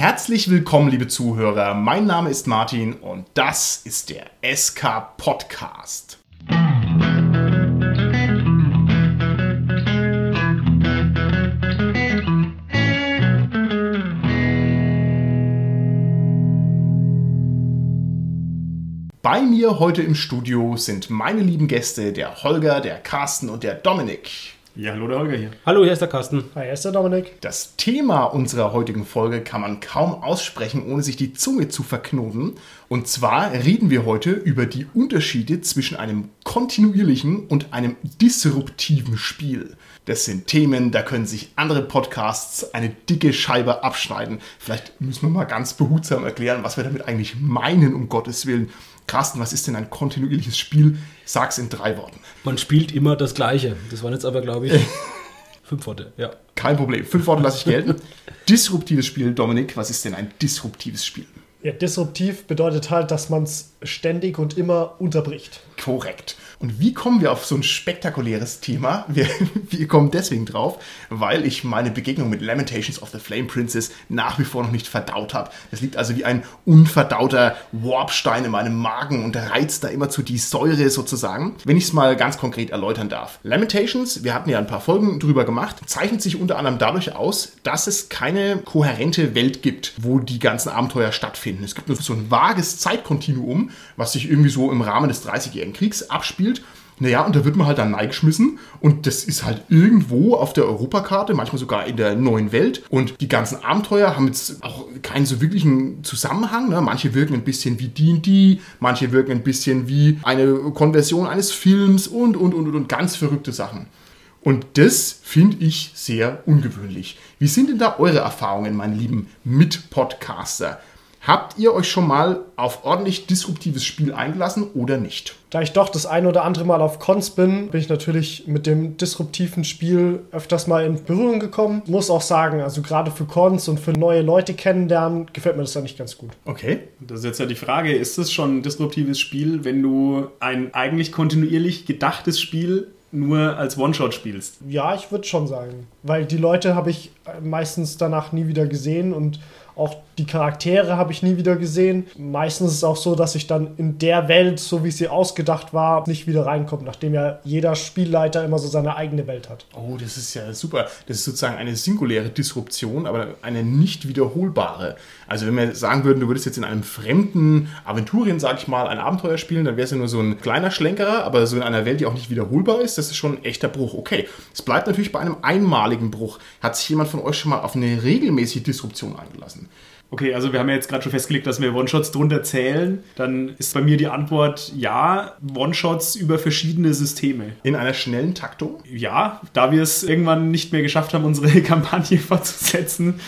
Herzlich 0.00 0.48
willkommen, 0.48 0.88
liebe 0.88 1.08
Zuhörer. 1.08 1.74
Mein 1.74 2.06
Name 2.06 2.30
ist 2.30 2.46
Martin 2.46 2.94
und 2.94 3.26
das 3.34 3.82
ist 3.84 4.08
der 4.08 4.30
SK 4.42 5.14
Podcast. 5.18 6.16
Bei 19.20 19.42
mir 19.42 19.78
heute 19.78 20.00
im 20.00 20.14
Studio 20.14 20.78
sind 20.78 21.10
meine 21.10 21.42
lieben 21.42 21.68
Gäste, 21.68 22.14
der 22.14 22.42
Holger, 22.42 22.80
der 22.80 23.00
Carsten 23.00 23.50
und 23.50 23.64
der 23.64 23.74
Dominik. 23.74 24.54
Ja, 24.76 24.92
hallo, 24.92 25.08
der 25.08 25.18
Holger 25.18 25.36
hier. 25.36 25.50
Hallo, 25.66 25.82
hier 25.82 25.92
ist 25.92 25.98
der 25.98 26.06
Carsten. 26.06 26.44
Hi, 26.54 26.62
hier 26.62 26.74
ist 26.74 26.84
der 26.84 26.92
Dominik. 26.92 27.40
Das 27.40 27.74
Thema 27.74 28.22
unserer 28.22 28.72
heutigen 28.72 29.04
Folge 29.04 29.40
kann 29.40 29.62
man 29.62 29.80
kaum 29.80 30.22
aussprechen, 30.22 30.86
ohne 30.88 31.02
sich 31.02 31.16
die 31.16 31.32
Zunge 31.32 31.68
zu 31.68 31.82
verknoten. 31.82 32.52
Und 32.88 33.08
zwar 33.08 33.52
reden 33.52 33.90
wir 33.90 34.06
heute 34.06 34.30
über 34.30 34.66
die 34.66 34.86
Unterschiede 34.94 35.60
zwischen 35.60 35.96
einem 35.96 36.28
kontinuierlichen 36.44 37.48
und 37.48 37.72
einem 37.72 37.96
disruptiven 38.22 39.18
Spiel. 39.18 39.76
Das 40.04 40.24
sind 40.24 40.46
Themen, 40.46 40.92
da 40.92 41.02
können 41.02 41.26
sich 41.26 41.50
andere 41.56 41.82
Podcasts 41.82 42.72
eine 42.72 42.90
dicke 42.90 43.32
Scheibe 43.32 43.82
abschneiden. 43.82 44.38
Vielleicht 44.60 45.00
müssen 45.00 45.22
wir 45.22 45.30
mal 45.30 45.44
ganz 45.44 45.74
behutsam 45.74 46.24
erklären, 46.24 46.62
was 46.62 46.76
wir 46.76 46.84
damit 46.84 47.08
eigentlich 47.08 47.40
meinen, 47.40 47.92
um 47.94 48.08
Gottes 48.08 48.46
Willen. 48.46 48.70
Carsten, 49.06 49.40
was 49.40 49.52
ist 49.52 49.66
denn 49.66 49.76
ein 49.76 49.90
kontinuierliches 49.90 50.56
Spiel? 50.56 50.98
Sag's 51.24 51.58
in 51.58 51.68
drei 51.68 51.96
Worten. 51.96 52.20
Man 52.44 52.58
spielt 52.58 52.92
immer 52.92 53.16
das 53.16 53.34
Gleiche. 53.34 53.76
Das 53.90 54.02
waren 54.02 54.12
jetzt 54.12 54.24
aber, 54.24 54.40
glaube 54.40 54.68
ich, 54.68 54.86
fünf 55.62 55.86
Worte. 55.86 56.12
Ja. 56.16 56.30
Kein 56.54 56.76
Problem. 56.76 57.04
Fünf 57.04 57.26
Worte 57.26 57.42
lasse 57.42 57.58
ich 57.58 57.64
gelten. 57.64 57.96
Disruptives 58.48 59.06
Spiel, 59.06 59.32
Dominik, 59.32 59.76
was 59.76 59.90
ist 59.90 60.04
denn 60.04 60.14
ein 60.14 60.30
disruptives 60.40 61.04
Spiel? 61.04 61.26
Ja, 61.62 61.72
disruptiv 61.72 62.44
bedeutet 62.44 62.90
halt, 62.90 63.10
dass 63.10 63.28
man 63.30 63.44
es 63.44 63.69
ständig 63.82 64.38
und 64.38 64.56
immer 64.56 65.00
unterbricht. 65.00 65.60
Korrekt. 65.82 66.36
Und 66.58 66.78
wie 66.78 66.92
kommen 66.92 67.22
wir 67.22 67.32
auf 67.32 67.46
so 67.46 67.54
ein 67.54 67.62
spektakuläres 67.62 68.60
Thema? 68.60 69.06
Wir, 69.20 69.26
wir 69.70 69.88
kommen 69.88 70.10
deswegen 70.10 70.46
drauf, 70.46 70.78
weil 71.08 71.44
ich 71.44 71.64
meine 71.64 71.90
Begegnung 71.90 72.30
mit 72.30 72.42
Lamentations 72.42 73.02
of 73.02 73.10
the 73.10 73.18
Flame 73.18 73.44
Princess 73.44 73.90
nach 74.08 74.38
wie 74.38 74.44
vor 74.44 74.62
noch 74.62 74.70
nicht 74.70 74.86
verdaut 74.86 75.34
habe. 75.34 75.50
Das 75.70 75.80
liegt 75.80 75.96
also 75.96 76.16
wie 76.16 76.24
ein 76.24 76.44
unverdauter 76.64 77.56
Warpstein 77.72 78.44
in 78.44 78.50
meinem 78.50 78.76
Magen 78.76 79.24
und 79.24 79.36
reizt 79.36 79.84
da 79.84 79.88
immer 79.88 80.08
zu 80.08 80.22
die 80.22 80.38
Säure 80.38 80.90
sozusagen. 80.90 81.56
Wenn 81.64 81.76
ich 81.76 81.84
es 81.84 81.92
mal 81.92 82.16
ganz 82.16 82.38
konkret 82.38 82.70
erläutern 82.70 83.08
darf. 83.08 83.40
Lamentations, 83.42 84.22
wir 84.22 84.34
hatten 84.34 84.50
ja 84.50 84.58
ein 84.58 84.66
paar 84.66 84.80
Folgen 84.80 85.18
drüber 85.18 85.44
gemacht, 85.44 85.76
zeichnet 85.86 86.22
sich 86.22 86.40
unter 86.40 86.56
anderem 86.56 86.78
dadurch 86.78 87.14
aus, 87.14 87.52
dass 87.62 87.86
es 87.86 88.08
keine 88.08 88.58
kohärente 88.58 89.34
Welt 89.34 89.62
gibt, 89.62 89.94
wo 89.98 90.18
die 90.18 90.38
ganzen 90.38 90.68
Abenteuer 90.68 91.12
stattfinden. 91.12 91.64
Es 91.64 91.74
gibt 91.74 91.88
nur 91.88 91.96
so 91.96 92.12
ein 92.12 92.30
vages 92.30 92.78
Zeitkontinuum, 92.78 93.69
was 93.96 94.12
sich 94.12 94.30
irgendwie 94.30 94.50
so 94.50 94.70
im 94.70 94.82
Rahmen 94.82 95.08
des 95.08 95.26
30-jährigen 95.26 95.72
Kriegs 95.72 96.10
abspielt 96.10 96.62
naja, 97.00 97.22
und 97.22 97.34
da 97.34 97.46
wird 97.46 97.56
man 97.56 97.66
halt 97.66 97.78
dann 97.78 97.92
neigeschmissen 97.92 98.58
und 98.80 99.06
das 99.06 99.24
ist 99.24 99.42
halt 99.42 99.62
irgendwo 99.70 100.34
auf 100.34 100.52
der 100.52 100.66
Europakarte, 100.66 101.32
manchmal 101.32 101.58
sogar 101.58 101.86
in 101.86 101.96
der 101.96 102.14
neuen 102.14 102.52
Welt. 102.52 102.82
Und 102.90 103.22
die 103.22 103.28
ganzen 103.28 103.64
Abenteuer 103.64 104.14
haben 104.14 104.26
jetzt 104.26 104.62
auch 104.62 104.86
keinen 105.00 105.24
so 105.24 105.40
wirklichen 105.40 106.04
Zusammenhang. 106.04 106.68
Ne? 106.68 106.78
Manche 106.82 107.14
wirken 107.14 107.32
ein 107.32 107.44
bisschen 107.44 107.80
wie 107.80 107.88
D&D, 107.88 108.60
manche 108.80 109.12
wirken 109.12 109.32
ein 109.32 109.42
bisschen 109.42 109.88
wie 109.88 110.18
eine 110.22 110.54
Konversion 110.74 111.26
eines 111.26 111.52
Films 111.52 112.06
und, 112.06 112.36
und, 112.36 112.52
und, 112.52 112.74
und, 112.74 112.88
ganz 112.88 113.16
verrückte 113.16 113.52
Sachen. 113.52 113.86
Und 114.42 114.66
das 114.74 115.20
finde 115.22 115.56
ich 115.64 115.92
sehr 115.94 116.42
ungewöhnlich. 116.44 117.18
Wie 117.38 117.46
sind 117.46 117.70
denn 117.70 117.78
da 117.78 117.96
eure 117.98 118.18
Erfahrungen, 118.18 118.76
meine 118.76 118.94
lieben 118.94 119.28
Mitpodcaster? 119.44 120.80
Habt 121.20 121.58
ihr 121.58 121.74
euch 121.74 121.86
schon 121.86 122.06
mal 122.06 122.40
auf 122.56 122.84
ordentlich 122.84 123.26
disruptives 123.26 123.84
Spiel 123.84 124.14
eingelassen 124.14 124.70
oder 124.74 124.96
nicht? 124.96 125.36
Da 125.50 125.60
ich 125.60 125.72
doch 125.72 125.90
das 125.90 126.06
ein 126.06 126.26
oder 126.26 126.44
andere 126.44 126.64
Mal 126.64 126.80
auf 126.80 126.98
Cons 126.98 127.30
bin, 127.30 127.68
bin 127.68 127.80
ich 127.80 127.90
natürlich 127.90 128.46
mit 128.46 128.66
dem 128.66 128.96
disruptiven 128.96 129.64
Spiel 129.64 130.20
öfters 130.32 130.66
mal 130.66 130.86
in 130.86 131.04
Berührung 131.04 131.38
gekommen. 131.38 131.82
Muss 131.86 132.08
auch 132.08 132.22
sagen, 132.22 132.62
also 132.62 132.80
gerade 132.80 133.10
für 133.10 133.26
Cons 133.26 133.68
und 133.68 133.78
für 133.78 133.92
neue 133.92 134.22
Leute 134.22 134.54
kennenlernen, 134.54 135.26
gefällt 135.34 135.56
mir 135.56 135.62
das 135.62 135.74
da 135.74 135.82
nicht 135.82 135.98
ganz 135.98 136.16
gut. 136.16 136.30
Okay. 136.46 136.80
Das 137.00 137.18
ist 137.20 137.26
jetzt 137.26 137.40
ja 137.40 137.46
die 137.46 137.54
Frage, 137.54 137.92
ist 137.92 138.16
es 138.16 138.32
schon 138.32 138.58
ein 138.58 138.62
disruptives 138.62 139.20
Spiel, 139.20 139.64
wenn 139.64 139.82
du 139.82 140.28
ein 140.40 140.72
eigentlich 140.72 141.12
kontinuierlich 141.12 141.84
gedachtes 141.84 142.40
Spiel 142.40 142.88
nur 143.12 143.58
als 143.58 143.76
One-Shot 143.76 144.14
spielst? 144.14 144.58
Ja, 144.68 144.94
ich 144.94 145.10
würde 145.10 145.26
schon 145.26 145.46
sagen. 145.46 145.86
Weil 146.02 146.24
die 146.24 146.36
Leute 146.36 146.74
habe 146.74 146.90
ich 146.90 147.10
meistens 147.42 147.98
danach 147.98 148.32
nie 148.32 148.46
wieder 148.46 148.66
gesehen 148.66 149.12
und 149.12 149.40
auch 149.76 149.96
die 150.20 150.26
Charaktere 150.26 150.98
habe 150.98 151.12
ich 151.12 151.22
nie 151.22 151.38
wieder 151.38 151.56
gesehen. 151.56 152.06
Meistens 152.18 152.72
ist 152.72 152.76
es 152.78 152.84
auch 152.84 152.96
so, 152.96 153.14
dass 153.14 153.34
ich 153.34 153.46
dann 153.46 153.70
in 153.78 153.96
der 153.96 154.28
Welt, 154.28 154.60
so 154.60 154.84
wie 154.84 154.90
sie 154.90 155.08
ausgedacht 155.08 155.72
war, 155.72 156.06
nicht 156.06 156.26
wieder 156.26 156.44
reinkomme, 156.44 156.82
nachdem 156.84 157.14
ja 157.14 157.38
jeder 157.42 157.74
Spielleiter 157.74 158.44
immer 158.44 158.58
so 158.58 158.68
seine 158.68 158.96
eigene 158.96 159.26
Welt 159.26 159.48
hat. 159.48 159.64
Oh, 159.74 159.96
das 159.98 160.18
ist 160.18 160.34
ja 160.34 160.52
super. 160.52 160.88
Das 161.06 161.16
ist 161.16 161.24
sozusagen 161.24 161.56
eine 161.56 161.74
singuläre 161.74 162.28
Disruption, 162.28 163.06
aber 163.06 163.28
eine 163.40 163.64
nicht 163.64 164.08
wiederholbare. 164.08 164.96
Also 165.26 165.46
wenn 165.46 165.56
wir 165.56 165.74
sagen 165.74 166.04
würden, 166.04 166.20
du 166.20 166.28
würdest 166.28 166.44
jetzt 166.44 166.58
in 166.58 166.64
einem 166.64 166.82
fremden 166.82 167.68
Aventurien, 167.86 168.38
sag 168.38 168.58
ich 168.58 168.68
mal, 168.68 168.86
ein 168.86 168.98
Abenteuer 168.98 169.38
spielen, 169.38 169.64
dann 169.64 169.78
wäre 169.78 169.86
es 169.86 169.90
ja 169.90 169.96
nur 169.96 170.08
so 170.08 170.20
ein 170.20 170.38
kleiner 170.38 170.70
Schlenkerer, 170.70 171.24
aber 171.24 171.46
so 171.46 171.56
in 171.56 171.62
einer 171.62 171.86
Welt, 171.86 172.00
die 172.00 172.06
auch 172.06 172.12
nicht 172.12 172.28
wiederholbar 172.28 172.82
ist, 172.82 172.98
das 172.98 173.06
ist 173.06 173.16
schon 173.16 173.38
ein 173.38 173.44
echter 173.44 173.68
Bruch. 173.68 173.94
Okay, 173.94 174.28
es 174.52 174.60
bleibt 174.60 174.86
natürlich 174.86 175.12
bei 175.12 175.20
einem 175.20 175.38
einmaligen 175.40 176.10
Bruch. 176.10 176.40
Hat 176.60 176.76
sich 176.76 176.90
jemand 176.90 177.08
von 177.08 177.20
euch 177.20 177.38
schon 177.38 177.50
mal 177.50 177.60
auf 177.60 177.74
eine 177.74 178.02
regelmäßige 178.02 178.62
Disruption 178.62 179.18
eingelassen? 179.18 179.70
Okay, 180.12 180.34
also 180.34 180.52
wir 180.52 180.58
haben 180.58 180.68
ja 180.68 180.74
jetzt 180.74 180.88
gerade 180.88 181.02
schon 181.02 181.12
festgelegt, 181.12 181.46
dass 181.46 181.60
wir 181.60 181.72
One-Shots 181.72 182.10
drunter 182.10 182.42
zählen. 182.42 183.04
Dann 183.14 183.54
ist 183.58 183.74
bei 183.74 183.80
mir 183.80 183.96
die 183.96 184.08
Antwort 184.08 184.72
ja, 184.76 185.36
One-Shots 185.54 186.16
über 186.16 186.38
verschiedene 186.38 186.92
Systeme. 186.94 187.52
In 187.62 187.76
einer 187.76 187.94
schnellen 187.94 188.34
Taktung? 188.34 188.78
Ja, 188.92 189.40
da 189.52 189.70
wir 189.70 189.82
es 189.82 190.02
irgendwann 190.02 190.50
nicht 190.50 190.72
mehr 190.72 190.82
geschafft 190.82 191.14
haben, 191.14 191.24
unsere 191.24 191.60
Kampagne 191.62 192.18
fortzusetzen 192.18 193.20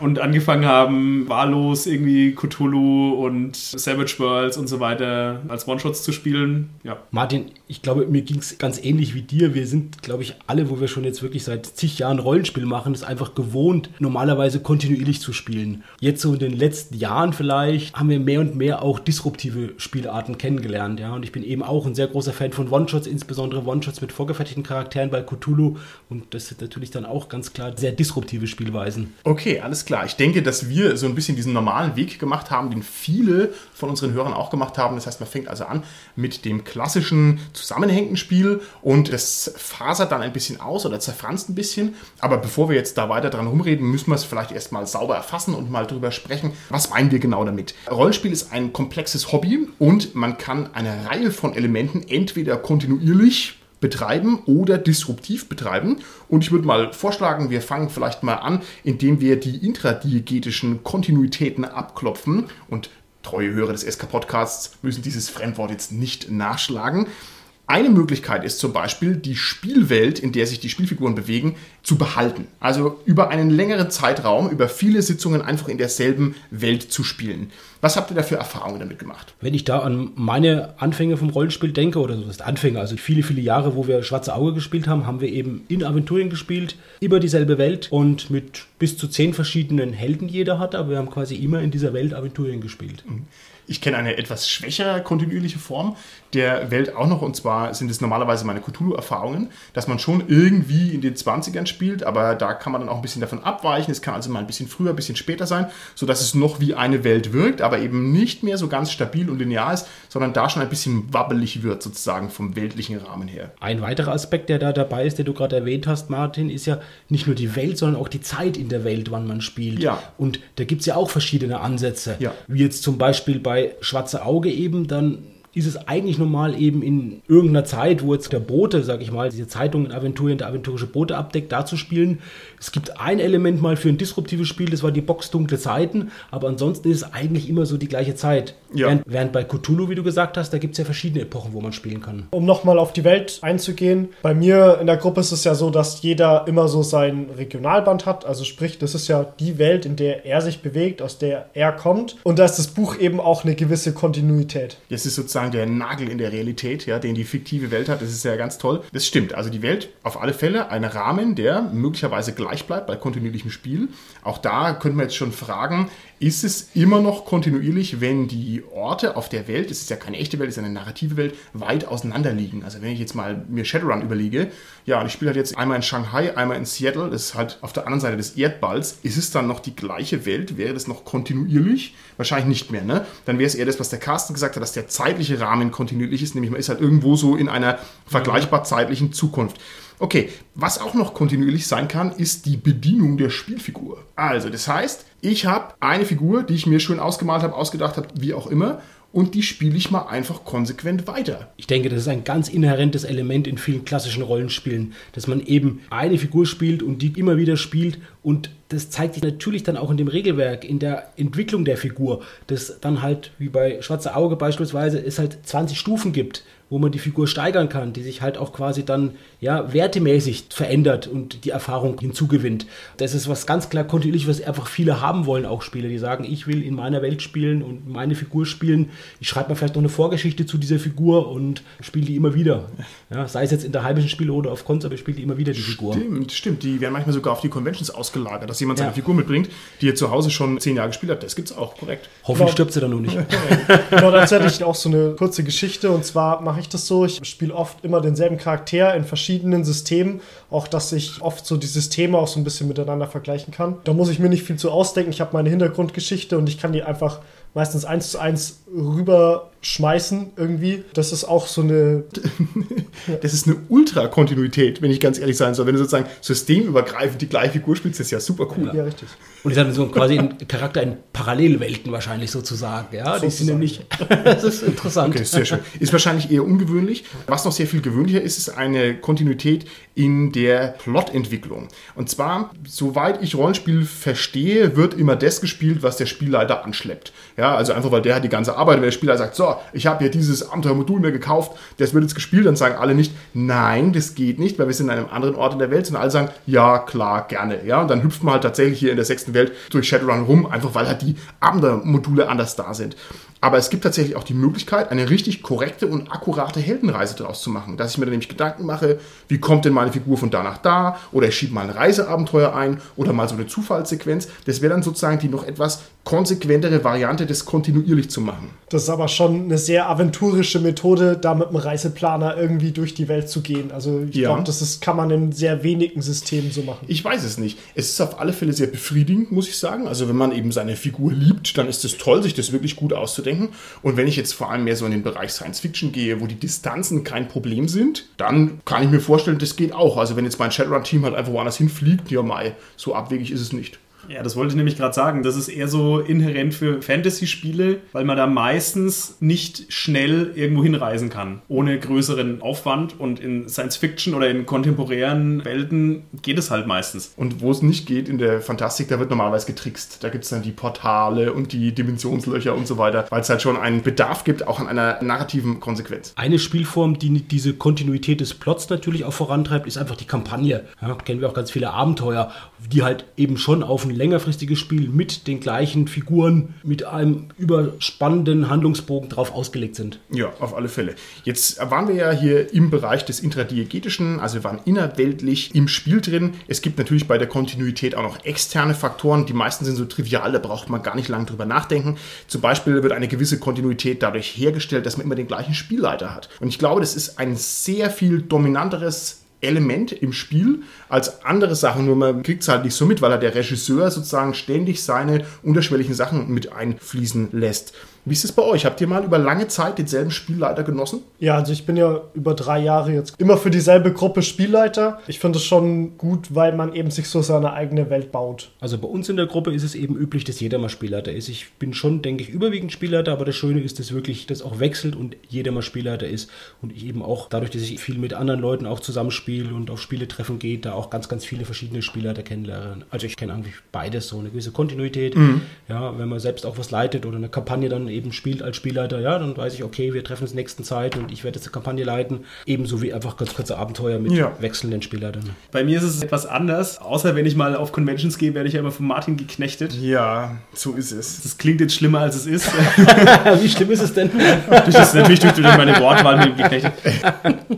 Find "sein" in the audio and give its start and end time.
105.46-105.66, 146.82-147.30, 191.66-191.88, 265.36-265.54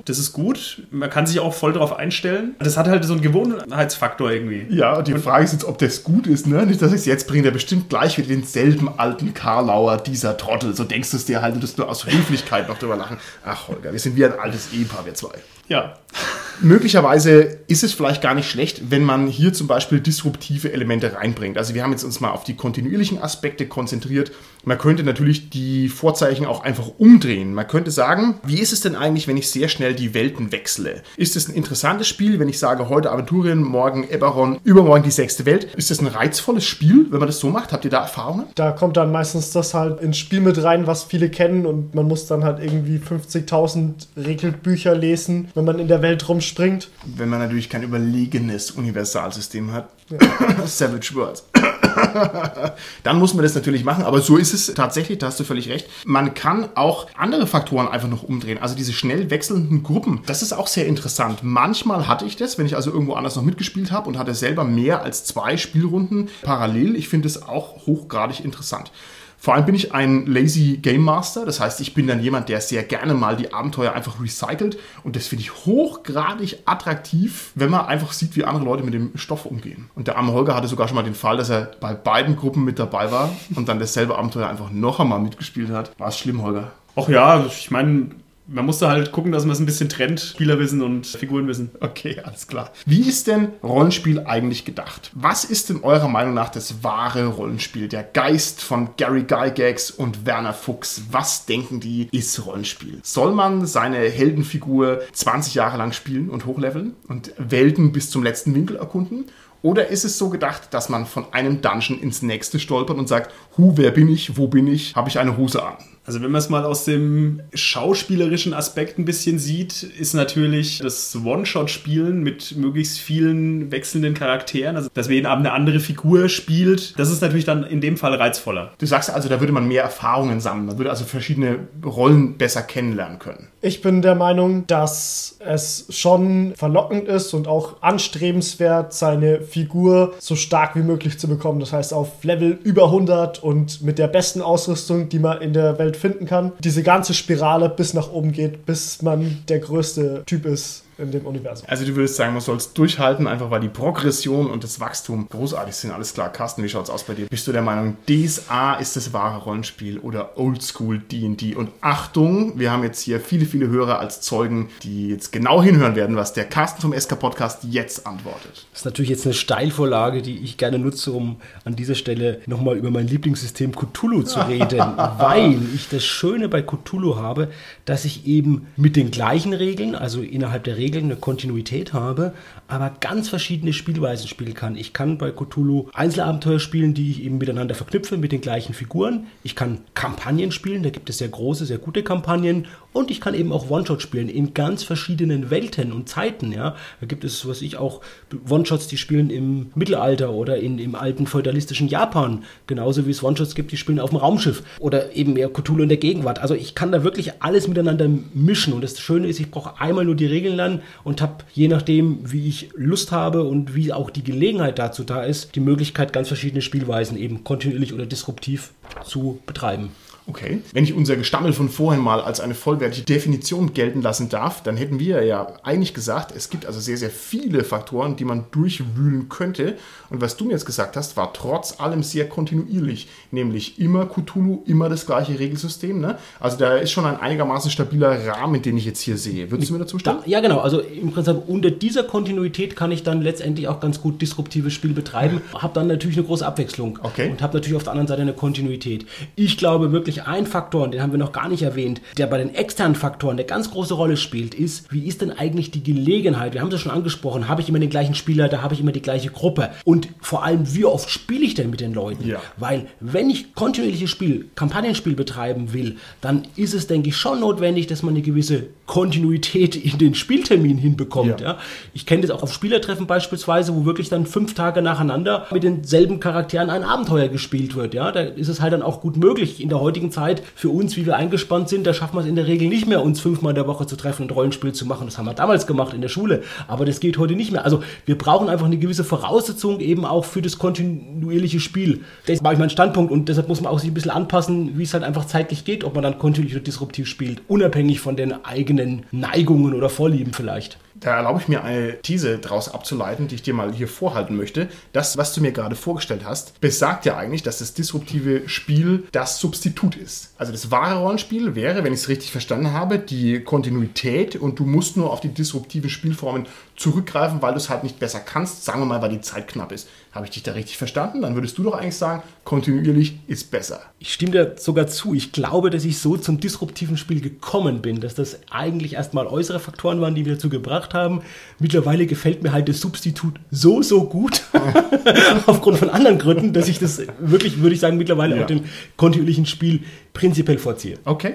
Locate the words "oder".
109.61-109.89, 159.99-160.37, 200.33-200.57, 204.81-205.15, 217.93-218.07, 296.57-296.65, 299.75-299.89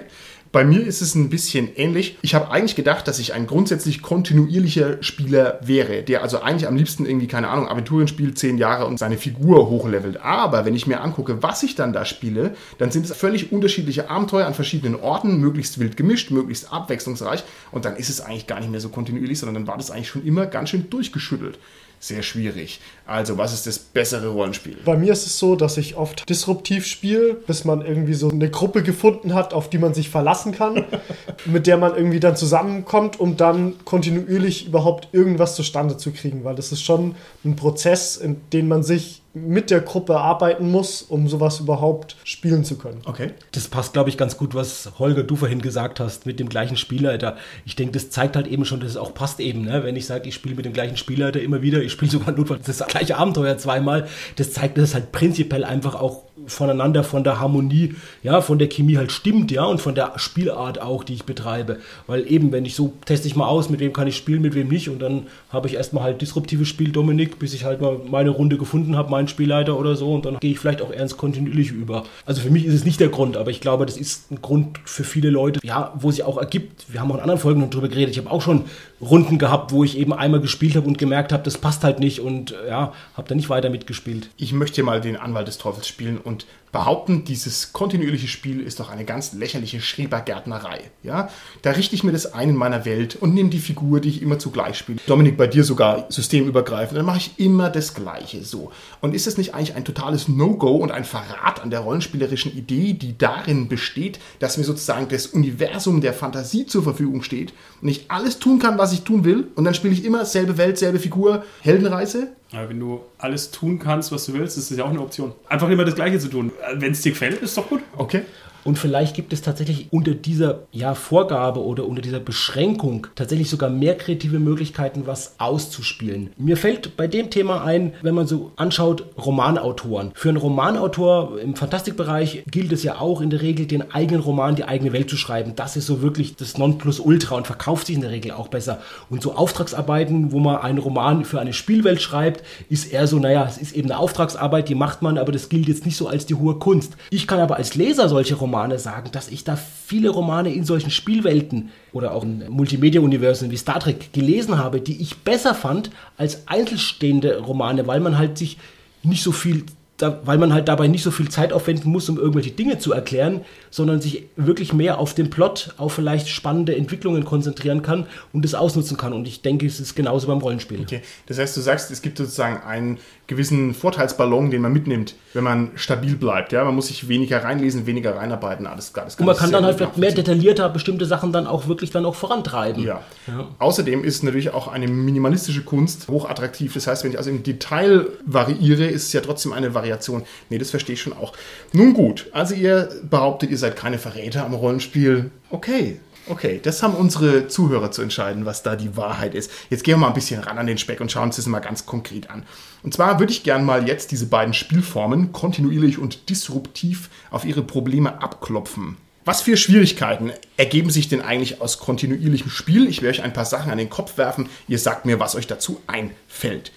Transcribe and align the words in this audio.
Bei 0.54 0.64
mir 0.64 0.86
ist 0.86 1.02
es 1.02 1.16
ein 1.16 1.30
bisschen 1.30 1.68
ähnlich. 1.74 2.16
Ich 2.22 2.36
habe 2.36 2.52
eigentlich 2.52 2.76
gedacht, 2.76 3.08
dass 3.08 3.18
ich 3.18 3.34
ein 3.34 3.48
grundsätzlich 3.48 4.02
kontinuierlicher 4.02 5.02
Spieler 5.02 5.58
wäre, 5.64 6.04
der 6.04 6.22
also 6.22 6.42
eigentlich 6.42 6.68
am 6.68 6.76
liebsten 6.76 7.06
irgendwie, 7.06 7.26
keine 7.26 7.48
Ahnung, 7.48 7.68
Aventurien 7.68 8.06
spielt, 8.06 8.38
zehn 8.38 8.56
Jahre 8.56 8.86
und 8.86 8.96
seine 8.96 9.18
Figur 9.18 9.68
hochlevelt. 9.68 10.20
Aber 10.20 10.64
wenn 10.64 10.76
ich 10.76 10.86
mir 10.86 11.00
angucke, 11.00 11.42
was 11.42 11.64
ich 11.64 11.74
dann 11.74 11.92
da 11.92 12.04
spiele, 12.04 12.54
dann 12.78 12.92
sind 12.92 13.04
es 13.04 13.16
völlig 13.16 13.50
unterschiedliche 13.50 14.08
Abenteuer 14.08 14.46
an 14.46 14.54
verschiedenen 14.54 14.94
Orten, 14.94 15.40
möglichst 15.40 15.80
wild 15.80 15.96
gemischt, 15.96 16.30
möglichst 16.30 16.72
abwechslungsreich. 16.72 17.42
Und 17.72 17.84
dann 17.84 17.96
ist 17.96 18.08
es 18.08 18.20
eigentlich 18.20 18.46
gar 18.46 18.60
nicht 18.60 18.70
mehr 18.70 18.80
so 18.80 18.90
kontinuierlich, 18.90 19.40
sondern 19.40 19.56
dann 19.56 19.66
war 19.66 19.76
das 19.76 19.90
eigentlich 19.90 20.10
schon 20.10 20.24
immer 20.24 20.46
ganz 20.46 20.70
schön 20.70 20.88
durchgeschüttelt. 20.88 21.58
Sehr 22.04 22.22
schwierig. 22.22 22.80
Also, 23.06 23.38
was 23.38 23.54
ist 23.54 23.66
das 23.66 23.78
bessere 23.78 24.28
Rollenspiel? 24.28 24.76
Bei 24.84 24.94
mir 24.94 25.14
ist 25.14 25.24
es 25.24 25.38
so, 25.38 25.56
dass 25.56 25.78
ich 25.78 25.96
oft 25.96 26.28
disruptiv 26.28 26.84
spiele, 26.84 27.32
bis 27.32 27.64
man 27.64 27.80
irgendwie 27.80 28.12
so 28.12 28.28
eine 28.28 28.50
Gruppe 28.50 28.82
gefunden 28.82 29.32
hat, 29.32 29.54
auf 29.54 29.70
die 29.70 29.78
man 29.78 29.94
sich 29.94 30.10
verlassen 30.10 30.52
kann, 30.52 30.84
mit 31.46 31.66
der 31.66 31.78
man 31.78 31.96
irgendwie 31.96 32.20
dann 32.20 32.36
zusammenkommt, 32.36 33.18
um 33.18 33.38
dann 33.38 33.82
kontinuierlich 33.86 34.66
überhaupt 34.66 35.08
irgendwas 35.12 35.56
zustande 35.56 35.96
zu 35.96 36.12
kriegen. 36.12 36.44
Weil 36.44 36.56
das 36.56 36.72
ist 36.72 36.82
schon 36.82 37.14
ein 37.42 37.56
Prozess, 37.56 38.18
in 38.18 38.36
den 38.52 38.68
man 38.68 38.82
sich 38.82 39.22
mit 39.34 39.70
der 39.70 39.80
Gruppe 39.80 40.18
arbeiten 40.18 40.70
muss, 40.70 41.02
um 41.02 41.28
sowas 41.28 41.58
überhaupt 41.58 42.16
spielen 42.22 42.64
zu 42.64 42.78
können. 42.78 43.02
Okay. 43.04 43.32
Das 43.50 43.66
passt, 43.66 43.92
glaube 43.92 44.08
ich, 44.08 44.16
ganz 44.16 44.36
gut, 44.36 44.54
was 44.54 44.92
Holger, 45.00 45.24
du 45.24 45.34
vorhin 45.34 45.60
gesagt 45.60 45.98
hast, 45.98 46.24
mit 46.24 46.38
dem 46.38 46.48
gleichen 46.48 46.76
Spielleiter. 46.76 47.36
Ich 47.64 47.74
denke, 47.74 47.92
das 47.92 48.10
zeigt 48.10 48.36
halt 48.36 48.46
eben 48.46 48.64
schon, 48.64 48.78
dass 48.78 48.90
es 48.90 48.96
auch 48.96 49.12
passt 49.12 49.40
eben. 49.40 49.62
Ne? 49.62 49.82
Wenn 49.82 49.96
ich 49.96 50.06
sage, 50.06 50.28
ich 50.28 50.36
spiele 50.36 50.54
mit 50.54 50.64
dem 50.64 50.72
gleichen 50.72 50.96
Spielleiter 50.96 51.40
immer 51.40 51.62
wieder, 51.62 51.82
ich 51.82 51.90
spiele 51.90 52.12
sogar 52.12 52.32
notfalls 52.36 52.66
das 52.66 52.86
gleiche 52.86 53.16
Abenteuer 53.16 53.58
zweimal, 53.58 54.06
das 54.36 54.52
zeigt, 54.52 54.78
dass 54.78 54.90
es 54.90 54.94
halt 54.94 55.10
prinzipiell 55.10 55.64
einfach 55.64 55.96
auch 55.96 56.23
voneinander, 56.46 57.04
von 57.04 57.24
der 57.24 57.40
Harmonie, 57.40 57.94
ja, 58.22 58.40
von 58.40 58.58
der 58.58 58.68
Chemie 58.68 58.96
halt 58.96 59.12
stimmt, 59.12 59.50
ja, 59.50 59.64
und 59.64 59.80
von 59.80 59.94
der 59.94 60.12
Spielart 60.16 60.80
auch, 60.80 61.04
die 61.04 61.14
ich 61.14 61.24
betreibe. 61.24 61.78
Weil 62.06 62.30
eben, 62.30 62.52
wenn 62.52 62.64
ich 62.64 62.74
so 62.74 62.92
teste 63.04 63.26
ich 63.26 63.36
mal 63.36 63.46
aus, 63.46 63.70
mit 63.70 63.80
wem 63.80 63.92
kann 63.92 64.06
ich 64.06 64.16
spielen, 64.16 64.42
mit 64.42 64.54
wem 64.54 64.68
nicht, 64.68 64.88
und 64.88 65.00
dann 65.00 65.26
habe 65.50 65.68
ich 65.68 65.74
erstmal 65.74 66.04
halt 66.04 66.20
disruptives 66.20 66.68
Spiel 66.68 66.92
Dominik, 66.92 67.38
bis 67.38 67.54
ich 67.54 67.64
halt 67.64 67.80
mal 67.80 68.00
meine 68.10 68.30
Runde 68.30 68.58
gefunden 68.58 68.96
habe, 68.96 69.10
meinen 69.10 69.28
Spielleiter 69.28 69.78
oder 69.78 69.96
so, 69.96 70.14
und 70.14 70.26
dann 70.26 70.38
gehe 70.38 70.52
ich 70.52 70.58
vielleicht 70.58 70.82
auch 70.82 70.92
eher 70.92 71.02
ins 71.02 71.16
Kontinuierliche 71.16 71.74
über. 71.74 72.04
Also 72.26 72.40
für 72.40 72.50
mich 72.50 72.64
ist 72.64 72.74
es 72.74 72.84
nicht 72.84 73.00
der 73.00 73.08
Grund, 73.08 73.36
aber 73.36 73.50
ich 73.50 73.60
glaube, 73.60 73.86
das 73.86 73.96
ist 73.96 74.30
ein 74.30 74.42
Grund 74.42 74.78
für 74.84 75.04
viele 75.04 75.30
Leute, 75.30 75.60
ja, 75.62 75.92
wo 75.98 76.10
sich 76.10 76.24
auch 76.24 76.38
ergibt. 76.38 76.86
Wir 76.88 77.00
haben 77.00 77.10
auch 77.10 77.16
in 77.16 77.20
anderen 77.20 77.40
Folgen 77.40 77.68
drüber 77.70 77.88
geredet. 77.88 78.10
Ich 78.10 78.18
habe 78.18 78.30
auch 78.30 78.42
schon 78.42 78.64
Runden 79.04 79.38
gehabt, 79.38 79.72
wo 79.72 79.84
ich 79.84 79.98
eben 79.98 80.12
einmal 80.12 80.40
gespielt 80.40 80.76
habe 80.76 80.86
und 80.86 80.98
gemerkt 80.98 81.32
habe, 81.32 81.42
das 81.42 81.58
passt 81.58 81.84
halt 81.84 82.00
nicht 82.00 82.20
und 82.20 82.52
äh, 82.52 82.68
ja, 82.68 82.92
habe 83.16 83.28
da 83.28 83.34
nicht 83.34 83.48
weiter 83.48 83.70
mitgespielt. 83.70 84.30
Ich 84.36 84.52
möchte 84.52 84.82
mal 84.82 85.00
den 85.00 85.16
Anwalt 85.16 85.48
des 85.48 85.58
Teufels 85.58 85.86
spielen 85.86 86.18
und 86.18 86.46
behaupten, 86.74 87.24
dieses 87.24 87.72
kontinuierliche 87.72 88.26
Spiel 88.26 88.60
ist 88.60 88.80
doch 88.80 88.90
eine 88.90 89.04
ganz 89.04 89.32
lächerliche 89.32 89.80
Schrebergärtnerei. 89.80 90.80
Ja? 91.04 91.30
Da 91.62 91.70
richte 91.70 91.94
ich 91.94 92.02
mir 92.02 92.10
das 92.10 92.34
ein 92.34 92.50
in 92.50 92.56
meiner 92.56 92.84
Welt 92.84 93.14
und 93.14 93.32
nehme 93.32 93.48
die 93.48 93.60
Figur, 93.60 94.00
die 94.00 94.08
ich 94.08 94.20
immer 94.20 94.40
zugleich 94.40 94.76
spiele. 94.76 94.98
Dominik, 95.06 95.36
bei 95.36 95.46
dir 95.46 95.62
sogar 95.62 96.06
systemübergreifend. 96.08 96.98
Dann 96.98 97.06
mache 97.06 97.18
ich 97.18 97.38
immer 97.38 97.70
das 97.70 97.94
Gleiche 97.94 98.42
so. 98.42 98.72
Und 99.00 99.14
ist 99.14 99.28
das 99.28 99.38
nicht 99.38 99.54
eigentlich 99.54 99.76
ein 99.76 99.84
totales 99.84 100.26
No-Go 100.26 100.74
und 100.74 100.90
ein 100.90 101.04
Verrat 101.04 101.62
an 101.62 101.70
der 101.70 101.78
rollenspielerischen 101.78 102.52
Idee, 102.52 102.92
die 102.94 103.16
darin 103.16 103.68
besteht, 103.68 104.18
dass 104.40 104.58
mir 104.58 104.64
sozusagen 104.64 105.08
das 105.08 105.28
Universum 105.28 106.00
der 106.00 106.12
Fantasie 106.12 106.66
zur 106.66 106.82
Verfügung 106.82 107.22
steht 107.22 107.54
und 107.82 107.88
ich 107.88 108.10
alles 108.10 108.40
tun 108.40 108.58
kann, 108.58 108.78
was 108.78 108.92
ich 108.92 109.02
tun 109.02 109.24
will 109.24 109.46
und 109.54 109.62
dann 109.62 109.74
spiele 109.74 109.94
ich 109.94 110.04
immer 110.04 110.24
selbe 110.24 110.58
Welt, 110.58 110.76
selbe 110.76 110.98
Figur, 110.98 111.44
Heldenreise? 111.60 112.32
Ja, 112.54 112.68
wenn 112.68 112.78
du 112.78 113.00
alles 113.18 113.50
tun 113.50 113.80
kannst, 113.80 114.12
was 114.12 114.26
du 114.26 114.34
willst, 114.34 114.56
ist 114.56 114.70
das 114.70 114.78
ja 114.78 114.84
auch 114.84 114.90
eine 114.90 115.00
Option. 115.00 115.32
Einfach 115.48 115.68
immer 115.68 115.84
das 115.84 115.96
Gleiche 115.96 116.20
zu 116.20 116.28
tun. 116.28 116.52
Wenn 116.74 116.92
es 116.92 117.02
dir 117.02 117.10
gefällt, 117.10 117.42
ist 117.42 117.58
doch 117.58 117.68
gut. 117.68 117.82
Okay. 117.96 118.22
Und 118.64 118.78
vielleicht 118.78 119.14
gibt 119.14 119.32
es 119.32 119.42
tatsächlich 119.42 119.88
unter 119.90 120.12
dieser 120.12 120.60
ja, 120.72 120.94
Vorgabe 120.94 121.62
oder 121.62 121.86
unter 121.86 122.02
dieser 122.02 122.20
Beschränkung 122.20 123.06
tatsächlich 123.14 123.50
sogar 123.50 123.70
mehr 123.70 123.96
kreative 123.96 124.38
Möglichkeiten, 124.38 125.06
was 125.06 125.34
auszuspielen. 125.38 126.30
Mir 126.38 126.56
fällt 126.56 126.96
bei 126.96 127.06
dem 127.06 127.30
Thema 127.30 127.62
ein, 127.64 127.92
wenn 128.02 128.14
man 128.14 128.26
so 128.26 128.52
anschaut, 128.56 129.04
Romanautoren. 129.18 130.12
Für 130.14 130.30
einen 130.30 130.38
Romanautor 130.38 131.38
im 131.40 131.56
Fantastikbereich 131.56 132.44
gilt 132.50 132.72
es 132.72 132.82
ja 132.82 132.98
auch 133.00 133.20
in 133.20 133.30
der 133.30 133.42
Regel, 133.42 133.66
den 133.66 133.92
eigenen 133.92 134.22
Roman, 134.22 134.56
die 134.56 134.64
eigene 134.64 134.92
Welt 134.92 135.10
zu 135.10 135.16
schreiben. 135.16 135.52
Das 135.56 135.76
ist 135.76 135.86
so 135.86 136.00
wirklich 136.00 136.36
das 136.36 136.56
Nonplusultra 136.56 137.36
und 137.36 137.46
verkauft 137.46 137.86
sich 137.86 137.96
in 137.96 138.02
der 138.02 138.10
Regel 138.10 138.32
auch 138.32 138.48
besser. 138.48 138.80
Und 139.10 139.22
so 139.22 139.34
Auftragsarbeiten, 139.34 140.32
wo 140.32 140.38
man 140.38 140.56
einen 140.56 140.78
Roman 140.78 141.24
für 141.24 141.40
eine 141.40 141.52
Spielwelt 141.52 142.00
schreibt, 142.00 142.42
ist 142.70 142.92
eher 142.92 143.06
so, 143.06 143.18
naja, 143.18 143.46
es 143.48 143.58
ist 143.58 143.76
eben 143.76 143.90
eine 143.90 143.98
Auftragsarbeit, 143.98 144.68
die 144.68 144.74
macht 144.74 145.02
man, 145.02 145.18
aber 145.18 145.32
das 145.32 145.48
gilt 145.48 145.68
jetzt 145.68 145.84
nicht 145.84 145.96
so 145.96 146.08
als 146.08 146.26
die 146.26 146.34
hohe 146.34 146.54
Kunst. 146.54 146.96
Ich 147.10 147.26
kann 147.26 147.40
aber 147.40 147.56
als 147.56 147.74
Leser 147.74 148.08
solche 148.08 148.34
Romane 148.34 148.53
sagen, 148.78 149.10
dass 149.12 149.28
ich 149.28 149.44
da 149.44 149.56
viele 149.56 150.10
Romane 150.10 150.52
in 150.52 150.64
solchen 150.64 150.90
Spielwelten 150.90 151.70
oder 151.92 152.12
auch 152.12 152.22
in 152.22 152.48
Multimedia-Universen 152.48 153.50
wie 153.50 153.56
Star 153.56 153.80
Trek 153.80 154.12
gelesen 154.12 154.58
habe, 154.58 154.80
die 154.80 155.00
ich 155.00 155.18
besser 155.18 155.54
fand 155.54 155.90
als 156.16 156.48
einzelstehende 156.48 157.38
Romane, 157.38 157.86
weil 157.86 158.00
man 158.00 158.18
halt 158.18 158.38
sich 158.38 158.58
nicht 159.02 159.22
so 159.22 159.32
viel 159.32 159.64
weil 159.98 160.38
man 160.38 160.52
halt 160.52 160.66
dabei 160.66 160.88
nicht 160.88 161.04
so 161.04 161.12
viel 161.12 161.28
Zeit 161.28 161.52
aufwenden 161.52 161.90
muss, 161.90 162.08
um 162.08 162.18
irgendwelche 162.18 162.50
Dinge 162.50 162.78
zu 162.78 162.92
erklären, 162.92 163.42
sondern 163.70 164.00
sich 164.00 164.24
wirklich 164.36 164.72
mehr 164.72 164.98
auf 164.98 165.14
den 165.14 165.30
Plot, 165.30 165.74
auf 165.76 165.92
vielleicht 165.92 166.28
spannende 166.28 166.76
Entwicklungen 166.76 167.24
konzentrieren 167.24 167.82
kann 167.82 168.06
und 168.32 168.44
das 168.44 168.54
ausnutzen 168.54 168.96
kann. 168.96 169.12
Und 169.12 169.28
ich 169.28 169.42
denke, 169.42 169.66
es 169.66 169.78
ist 169.78 169.94
genauso 169.94 170.26
beim 170.26 170.38
Rollenspiel. 170.38 170.80
Okay, 170.80 171.02
das 171.26 171.38
heißt, 171.38 171.56
du 171.56 171.60
sagst, 171.60 171.92
es 171.92 172.02
gibt 172.02 172.18
sozusagen 172.18 172.60
einen 172.64 172.98
gewissen 173.26 173.74
Vorteilsballon, 173.74 174.50
den 174.50 174.60
man 174.60 174.72
mitnimmt, 174.72 175.14
wenn 175.32 175.44
man 175.44 175.70
stabil 175.76 176.14
bleibt. 176.16 176.52
Ja, 176.52 176.64
man 176.64 176.74
muss 176.74 176.88
sich 176.88 177.08
weniger 177.08 177.42
reinlesen, 177.42 177.86
weniger 177.86 178.16
reinarbeiten. 178.16 178.66
Alles, 178.66 178.94
alles 178.94 179.16
Und 179.16 179.26
man 179.26 179.36
kann 179.36 179.50
dann 179.50 179.64
halt 179.64 179.76
vielleicht 179.76 179.96
mehr 179.96 180.12
detaillierter 180.12 180.68
bestimmte 180.68 181.06
Sachen 181.06 181.32
dann 181.32 181.46
auch 181.46 181.66
wirklich 181.66 181.90
dann 181.90 182.04
auch 182.04 182.14
vorantreiben. 182.14 182.82
Ja. 182.82 183.00
ja. 183.26 183.48
Außerdem 183.58 184.04
ist 184.04 184.22
natürlich 184.22 184.52
auch 184.52 184.68
eine 184.68 184.88
minimalistische 184.88 185.62
Kunst 185.62 186.08
hochattraktiv. 186.08 186.74
Das 186.74 186.86
heißt, 186.86 187.04
wenn 187.04 187.12
ich 187.12 187.18
also 187.18 187.30
im 187.30 187.42
Detail 187.42 188.08
variiere, 188.26 188.86
ist 188.86 189.06
es 189.06 189.12
ja 189.12 189.20
trotzdem 189.20 189.52
eine 189.52 189.74
Variation. 189.74 190.24
Nee, 190.50 190.58
das 190.58 190.70
verstehe 190.70 190.94
ich 190.94 191.02
schon 191.02 191.14
auch. 191.14 191.32
Nun 191.72 191.94
gut, 191.94 192.26
also 192.32 192.54
ihr 192.54 192.90
behauptet, 193.08 193.50
ihr 193.50 193.58
seid 193.58 193.76
keine 193.76 193.98
Verräter 193.98 194.44
am 194.44 194.54
Rollenspiel. 194.54 195.30
Okay, 195.50 196.00
Okay, 196.26 196.58
das 196.62 196.82
haben 196.82 196.94
unsere 196.94 197.48
Zuhörer 197.48 197.90
zu 197.90 198.00
entscheiden, 198.00 198.46
was 198.46 198.62
da 198.62 198.76
die 198.76 198.96
Wahrheit 198.96 199.34
ist. 199.34 199.50
Jetzt 199.68 199.84
gehen 199.84 199.94
wir 199.94 199.98
mal 199.98 200.08
ein 200.08 200.14
bisschen 200.14 200.40
ran 200.40 200.56
an 200.56 200.66
den 200.66 200.78
Speck 200.78 201.00
und 201.00 201.12
schauen 201.12 201.24
uns 201.24 201.36
das 201.36 201.46
mal 201.46 201.60
ganz 201.60 201.84
konkret 201.84 202.30
an. 202.30 202.44
Und 202.82 202.94
zwar 202.94 203.20
würde 203.20 203.32
ich 203.32 203.42
gern 203.42 203.64
mal 203.64 203.86
jetzt 203.86 204.10
diese 204.10 204.26
beiden 204.26 204.54
Spielformen 204.54 205.32
kontinuierlich 205.32 205.98
und 205.98 206.30
disruptiv 206.30 207.10
auf 207.30 207.44
ihre 207.44 207.62
Probleme 207.62 208.22
abklopfen. 208.22 208.96
Was 209.26 209.40
für 209.40 209.56
Schwierigkeiten 209.56 210.32
ergeben 210.58 210.90
sich 210.90 211.08
denn 211.08 211.22
eigentlich 211.22 211.62
aus 211.62 211.78
kontinuierlichem 211.78 212.50
Spiel? 212.50 212.86
Ich 212.88 213.00
werde 213.00 213.18
euch 213.18 213.24
ein 213.24 213.32
paar 213.32 213.46
Sachen 213.46 213.70
an 213.70 213.78
den 213.78 213.88
Kopf 213.88 214.18
werfen. 214.18 214.48
Ihr 214.68 214.78
sagt 214.78 215.06
mir, 215.06 215.18
was 215.18 215.34
euch 215.34 215.46
dazu 215.46 215.80
einfällt. 215.86 216.14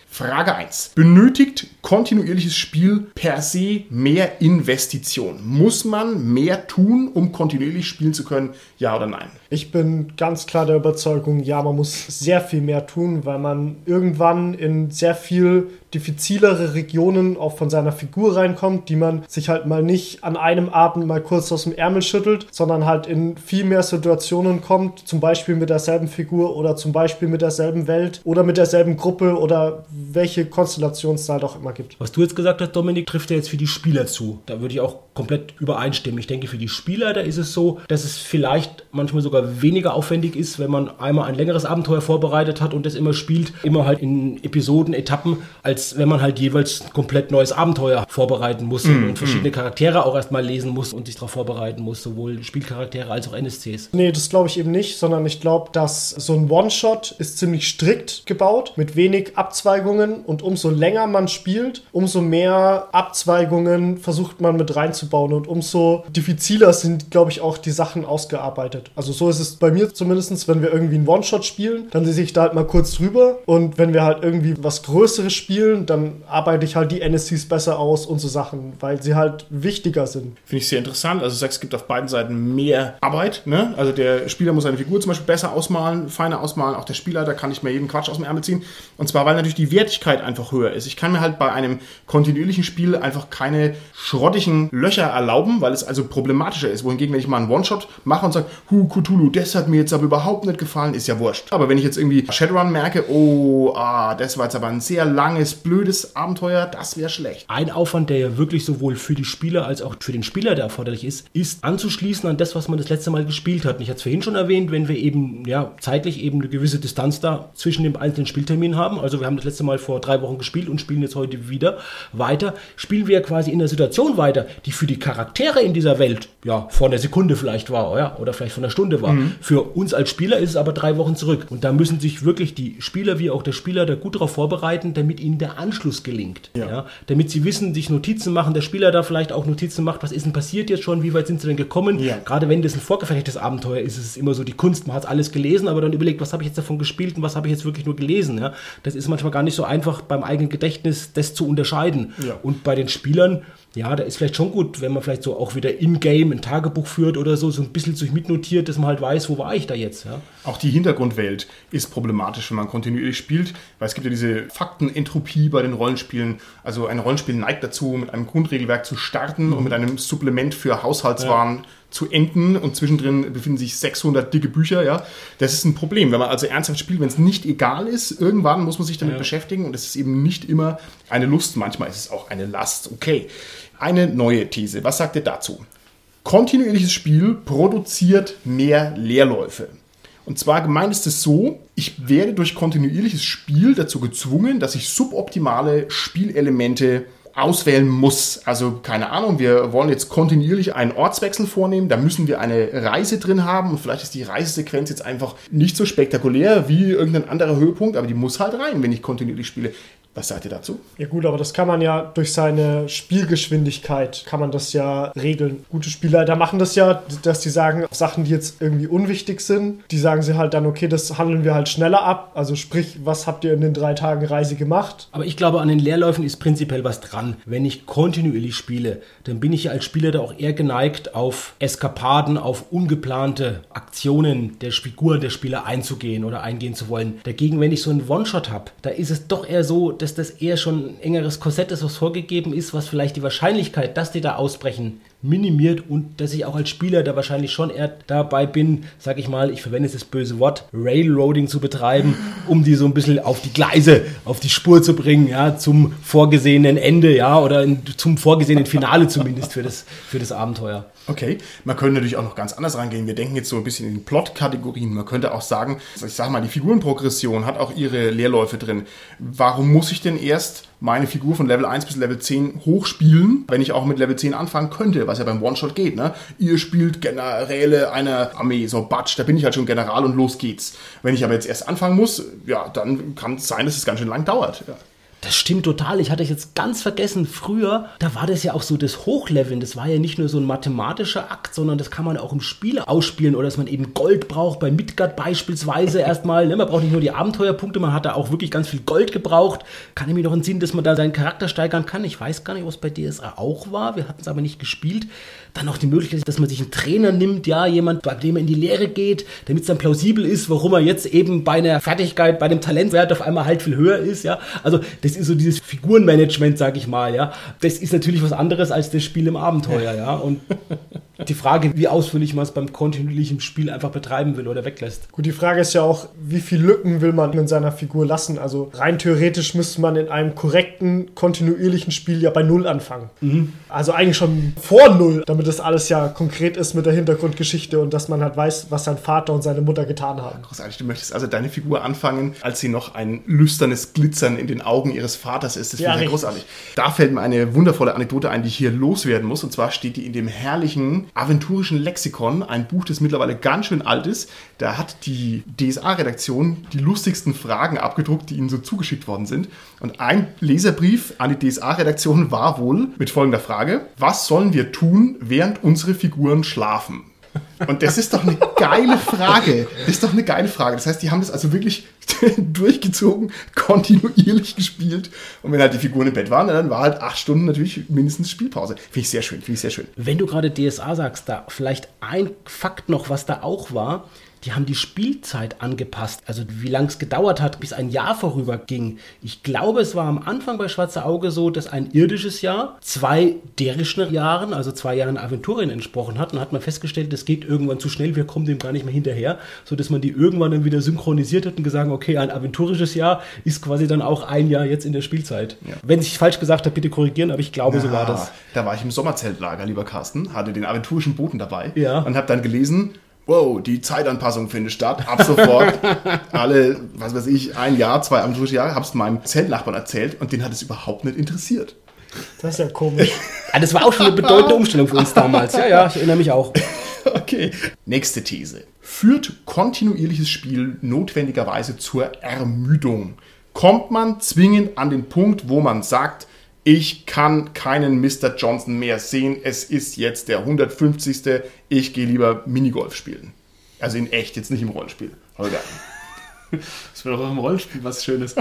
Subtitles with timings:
[0.10, 0.93] Frage 1.
[0.96, 5.46] Benötigt kontinuierliches Spiel per se mehr Investition?
[5.46, 8.52] Muss man mehr tun, um kontinuierlich spielen zu können?
[8.78, 9.30] Ja oder nein?
[9.50, 13.78] Ich bin ganz klar der Überzeugung, ja, man muss sehr viel mehr tun, weil man
[13.86, 19.67] irgendwann in sehr viel diffizilere Regionen auch von seiner Figur reinkommt, die man sich halt
[19.67, 23.63] mal nicht an einem Abend mal kurz aus dem Ärmel schüttelt, sondern halt in viel
[23.63, 28.43] mehr Situationen kommt, zum Beispiel mit derselben Figur oder zum Beispiel mit derselben Welt oder
[28.43, 29.46] mit derselben Gruppe oder
[29.89, 31.99] welche Konstellation es da doch immer gibt.
[31.99, 34.39] Was du jetzt gesagt hast, Dominik, trifft ja jetzt für die Spieler zu.
[34.45, 36.19] Da würde ich auch komplett übereinstimmen.
[36.19, 39.93] Ich denke, für die Spieler, da ist es so, dass es vielleicht manchmal sogar weniger
[39.95, 43.86] aufwendig ist, wenn man einmal ein längeres Abenteuer vorbereitet hat und das immer spielt, immer
[43.86, 48.86] halt in Episoden, Etappen, als wenn man halt jeweils ein komplett neues Abenteuer vorbereiten muss
[48.86, 49.53] mm, und verschiedene mm.
[49.53, 53.89] Charaktere auch erstmal lesen muss und sich darauf vorbereiten muss, sowohl Spielcharaktere als auch NSCs.
[53.93, 57.67] Nee, das glaube ich eben nicht, sondern ich glaube, dass so ein One-Shot ist ziemlich
[57.67, 64.58] strikt gebaut, mit wenig Abzweigungen und umso länger man spielt, umso mehr Abzweigungen versucht man
[64.58, 68.91] mit reinzubauen und umso diffiziler sind, glaube ich, auch die Sachen ausgearbeitet.
[68.95, 72.23] Also so ist es bei mir zumindest, wenn wir irgendwie einen One-Shot spielen, dann sehe
[72.23, 76.23] ich da halt mal kurz drüber und wenn wir halt irgendwie was Größeres spielen, dann
[76.28, 80.38] arbeite ich halt die NSCs besser aus und so Sachen, weil sie halt wichtiger sind.
[80.45, 81.21] Finde ich sehr interessant.
[81.21, 83.43] Also sagst, es gibt auf beiden Seiten mehr Arbeit.
[83.45, 83.73] Ne?
[83.78, 86.76] Also der Spieler muss seine Figur zum Beispiel besser ausmalen, feiner ausmalen.
[86.76, 88.63] Auch der Spieler, da kann ich mir jeden Quatsch aus dem Ärmel ziehen.
[88.97, 90.87] Und zwar, weil natürlich die Wertigkeit einfach höher ist.
[90.87, 95.83] Ich kann mir halt bei einem kontinuierlichen Spiel einfach keine schrottigen Löcher erlauben, weil es
[95.83, 96.85] also problematischer ist.
[96.85, 99.91] Wohingegen, wenn ich mal einen One-Shot mache und sage, Hu, Cthulhu, das hat mir jetzt
[99.91, 101.51] aber überhaupt nicht gefallen, ist ja wurscht.
[101.51, 105.03] Aber wenn ich jetzt irgendwie Shadowrun merke, oh, ah, das war jetzt aber ein sehr
[105.03, 107.49] langes, blödes Abenteuer, das wäre schlecht.
[107.49, 110.63] Ein Aufwand, der ja wirklich sowohl für die Spieler als auch für den Spieler, der
[110.63, 113.75] erforderlich ist, ist anzuschließen an das, was man das letzte Mal gespielt hat.
[113.75, 116.79] Und ich hatte es vorhin schon erwähnt, wenn wir eben ja zeitlich eben eine gewisse
[116.79, 118.99] Distanz da zwischen den einzelnen Spielterminen haben.
[119.08, 121.78] Also wir haben das letzte Mal vor drei Wochen gespielt und spielen jetzt heute wieder
[122.12, 126.28] weiter, spielen wir quasi in der Situation weiter, die für die Charaktere in dieser Welt
[126.43, 129.13] ja vor einer Sekunde vielleicht war, ja, oder vielleicht von einer Stunde war.
[129.13, 129.32] Mhm.
[129.39, 131.48] Für uns als Spieler ist es aber drei Wochen zurück.
[131.50, 134.93] Und da müssen sich wirklich die Spieler wie auch der Spieler da gut darauf vorbereiten,
[134.93, 136.50] damit ihnen der Anschluss gelingt.
[136.56, 136.67] Ja.
[136.67, 136.86] ja.
[137.06, 140.26] Damit sie wissen, sich Notizen machen, der Spieler da vielleicht auch Notizen macht, was ist
[140.26, 142.00] denn passiert jetzt schon, wie weit sind sie denn gekommen.
[142.00, 142.17] Ja.
[142.24, 145.08] Gerade wenn das ein vorgefertigtes Abenteuer ist, ist es immer so die Kunst, man hat
[145.08, 147.54] alles gelesen, aber dann überlegt, was habe ich jetzt davon gespielt und was habe ich
[147.54, 148.38] jetzt wirklich nur gelesen.
[148.38, 148.54] Ja.
[148.84, 152.13] Das ist manchmal gar nicht so einfach bei beim eigenen Gedächtnis das zu unterscheiden.
[152.25, 152.38] Ja.
[152.41, 153.43] Und bei den Spielern,
[153.77, 156.87] ja, da ist vielleicht schon gut, wenn man vielleicht so auch wieder in-game ein Tagebuch
[156.87, 159.67] führt oder so, so ein bisschen sich mitnotiert, dass man halt weiß, wo war ich
[159.67, 160.05] da jetzt.
[160.05, 160.19] Ja?
[160.43, 165.49] Auch die Hintergrundwelt ist problematisch, wenn man kontinuierlich spielt, weil es gibt ja diese Faktenentropie
[165.49, 166.37] bei den Rollenspielen.
[166.63, 169.53] Also ein Rollenspiel neigt dazu, mit einem Grundregelwerk zu starten mhm.
[169.53, 174.49] und mit einem Supplement für Haushaltswaren ja zu enden und zwischendrin befinden sich 600 dicke
[174.49, 175.05] Bücher, ja.
[175.37, 178.63] Das ist ein Problem, wenn man also ernsthaft spielt, wenn es nicht egal ist, irgendwann
[178.63, 179.17] muss man sich damit ja.
[179.17, 182.91] beschäftigen und es ist eben nicht immer eine Lust, manchmal ist es auch eine Last.
[182.91, 183.29] Okay,
[183.79, 184.83] eine neue These.
[184.83, 185.65] Was sagt ihr dazu?
[186.23, 189.69] Kontinuierliches Spiel produziert mehr Leerläufe.
[190.25, 194.89] Und zwar gemeint ist es so, ich werde durch kontinuierliches Spiel dazu gezwungen, dass ich
[194.89, 197.05] suboptimale Spielelemente
[197.37, 198.41] auswählen muss.
[198.45, 203.19] Also keine Ahnung, wir wollen jetzt kontinuierlich einen Ortswechsel vornehmen, da müssen wir eine Reise
[203.19, 207.55] drin haben und vielleicht ist die Reisesequenz jetzt einfach nicht so spektakulär wie irgendein anderer
[207.55, 209.73] Höhepunkt, aber die muss halt rein, wenn ich kontinuierlich spiele.
[210.17, 210.80] Was sagt ihr dazu?
[210.97, 215.63] Ja gut, aber das kann man ja durch seine Spielgeschwindigkeit kann man das ja regeln.
[215.69, 219.84] Gute Spieler, da machen das ja, dass die sagen, Sachen, die jetzt irgendwie unwichtig sind,
[219.91, 222.32] die sagen sie halt dann, okay, das handeln wir halt schneller ab.
[222.34, 225.08] Also sprich, was habt ihr in den drei Tagen Reise gemacht?
[225.12, 227.36] Aber ich glaube, an den Leerläufen ist prinzipiell was dran.
[227.45, 231.53] Wenn ich kontinuierlich spiele, dann bin ich ja als Spieler da auch eher geneigt, auf
[231.60, 237.19] Eskapaden, auf ungeplante Aktionen der Figur der Spieler einzugehen oder eingehen zu wollen.
[237.23, 240.15] Dagegen, wenn ich so einen One-Shot habe, da ist es doch eher so, dass dass
[240.15, 244.13] das eher schon ein engeres Korsett ist, was vorgegeben ist, was vielleicht die Wahrscheinlichkeit, dass
[244.13, 248.45] die da ausbrechen, minimiert und dass ich auch als Spieler da wahrscheinlich schon eher dabei
[248.45, 252.15] bin, sag ich mal, ich verwende jetzt das böse Wort, Railroading zu betreiben,
[252.47, 255.93] um die so ein bisschen auf die Gleise, auf die Spur zu bringen, ja, zum
[256.03, 260.86] vorgesehenen Ende, ja, oder in, zum vorgesehenen Finale zumindest für das, für das Abenteuer.
[261.08, 263.08] Okay, man könnte natürlich auch noch ganz anders rangehen.
[263.08, 264.93] Wir denken jetzt so ein bisschen in Plot-Kategorien.
[264.93, 268.84] Man könnte auch sagen, ich sag mal, die Figurenprogression hat auch ihre Leerläufe drin.
[269.17, 273.61] Warum muss ich denn erst meine Figur von Level 1 bis Level 10 hochspielen, wenn
[273.61, 276.13] ich auch mit Level 10 anfangen könnte, was ja beim One-Shot geht, ne?
[276.37, 280.37] Ihr spielt Generäle einer Armee, so Batsch, da bin ich halt schon General und los
[280.37, 280.73] geht's.
[281.01, 283.99] Wenn ich aber jetzt erst anfangen muss, ja, dann kann es sein, dass es ganz
[283.99, 284.63] schön lang dauert.
[284.67, 284.75] Ja.
[285.21, 285.99] Das stimmt total.
[285.99, 289.60] Ich hatte jetzt ganz vergessen, früher, da war das ja auch so das Hochleveln.
[289.60, 292.39] Das war ja nicht nur so ein mathematischer Akt, sondern das kann man auch im
[292.39, 296.47] Spiel ausspielen oder dass man eben Gold braucht, bei Midgard beispielsweise erstmal.
[296.47, 296.56] Ne?
[296.56, 299.62] Man braucht nicht nur die Abenteuerpunkte, man hat da auch wirklich ganz viel Gold gebraucht.
[299.95, 302.03] Kann ich mir noch entsinnen, dass man da seinen Charakter steigern kann.
[302.03, 303.95] Ich weiß gar nicht, was bei DSA auch war.
[303.95, 305.08] Wir hatten es aber nicht gespielt.
[305.58, 308.41] Dann auch die Möglichkeit, dass man sich einen Trainer nimmt, ja, jemand, bei dem er
[308.41, 311.80] in die Lehre geht, damit es dann plausibel ist, warum er jetzt eben bei einer
[311.82, 314.38] Fertigkeit, bei einem Talentwert auf einmal halt viel höher ist, ja.
[314.62, 317.34] Also das ist so dieses Figurenmanagement, sag ich mal, ja.
[317.62, 320.13] Das ist natürlich was anderes als das Spiel im Abenteuer, ja.
[320.13, 320.41] Und
[321.25, 325.12] die Frage, wie ausführlich man es beim kontinuierlichen Spiel einfach betreiben will oder weglässt.
[325.12, 328.38] Gut, die Frage ist ja auch, wie viel Lücken will man in seiner Figur lassen?
[328.38, 333.10] Also rein theoretisch müsste man in einem korrekten, kontinuierlichen Spiel ja bei Null anfangen.
[333.21, 333.53] Mhm.
[333.69, 337.93] Also eigentlich schon vor Null, damit das alles ja konkret ist mit der Hintergrundgeschichte und
[337.93, 340.41] dass man halt weiß, was sein Vater und seine Mutter getan haben.
[340.43, 344.62] Großartig, du möchtest also deine Figur anfangen, als sie noch ein lüsternes Glitzern in den
[344.62, 345.73] Augen ihres Vaters ist.
[345.73, 346.21] Das Ja, finde ich richtig.
[346.30, 346.45] großartig.
[346.75, 349.43] Da fällt mir eine wundervolle Anekdote ein, die ich hier loswerden muss.
[349.43, 353.82] Und zwar steht die in dem herrlichen aventurischen Lexikon, ein Buch, das mittlerweile ganz schön
[353.82, 354.30] alt ist.
[354.58, 359.50] Da hat die DSA-Redaktion die lustigsten Fragen abgedruckt, die ihnen so zugeschickt worden sind.
[359.80, 365.17] Und ein Leserbrief an die DSA-Redaktion war wohl mit folgender Frage: Was sollen wir tun,
[365.20, 367.04] während unsere Figuren schlafen?
[367.65, 369.67] Und das ist doch eine geile Frage.
[369.80, 370.76] Das ist doch eine geile Frage.
[370.76, 371.88] Das heißt, die haben das also wirklich
[372.38, 375.10] durchgezogen, kontinuierlich gespielt.
[375.41, 378.30] Und wenn halt die Figuren im Bett waren, dann war halt acht Stunden natürlich mindestens
[378.30, 378.76] Spielpause.
[378.76, 379.88] Finde ich sehr schön, finde ich sehr schön.
[379.96, 384.10] Wenn du gerade DSA sagst, da vielleicht ein Fakt noch, was da auch war.
[384.43, 389.00] Die haben die Spielzeit angepasst, also wie lange es gedauert hat, bis ein Jahr vorüberging.
[389.21, 393.36] Ich glaube, es war am Anfang bei Schwarze Auge so, dass ein irdisches Jahr zwei
[393.60, 396.34] derischen Jahren, also zwei Jahren Aventurien entsprochen hat.
[396.34, 398.93] Und hat man festgestellt, das geht irgendwann zu schnell, wir kommen dem gar nicht mehr
[398.93, 403.21] hinterher, sodass man die irgendwann dann wieder synchronisiert hat und gesagt, okay, ein aventurisches Jahr
[403.43, 405.58] ist quasi dann auch ein Jahr jetzt in der Spielzeit.
[405.67, 405.76] Ja.
[405.84, 408.32] Wenn ich falsch gesagt habe, bitte korrigieren, aber ich glaube, so war das.
[408.54, 412.00] Da war ich im Sommerzeltlager, lieber Carsten, hatte den aventurischen Boten dabei Ja.
[412.00, 412.91] und habe dann gelesen,
[413.27, 415.77] wow, die Zeitanpassung findet statt, ab sofort,
[416.31, 420.31] alle, was weiß ich, ein Jahr, zwei aventurische Jahre, habe es meinem Zeltnachbarn erzählt und
[420.31, 421.75] den hat es überhaupt nicht interessiert.
[422.41, 423.11] Das ist ja komisch.
[423.53, 425.53] Ah, das war auch schon eine bedeutende Umstellung für uns damals.
[425.53, 426.53] Ja, ja, ich erinnere mich auch.
[427.05, 427.51] Okay.
[427.85, 428.65] Nächste These.
[428.81, 433.13] Führt kontinuierliches Spiel notwendigerweise zur Ermüdung?
[433.53, 436.27] Kommt man zwingend an den Punkt, wo man sagt,
[436.67, 438.36] ich kann keinen Mr.
[438.36, 441.43] Johnson mehr sehen, es ist jetzt der 150.
[441.69, 443.32] Ich gehe lieber Minigolf spielen.
[443.80, 445.12] Also in echt, jetzt nicht im Rollenspiel.
[445.38, 445.62] Holger.
[446.51, 448.36] Das wäre doch auch im Rollenspiel was Schönes.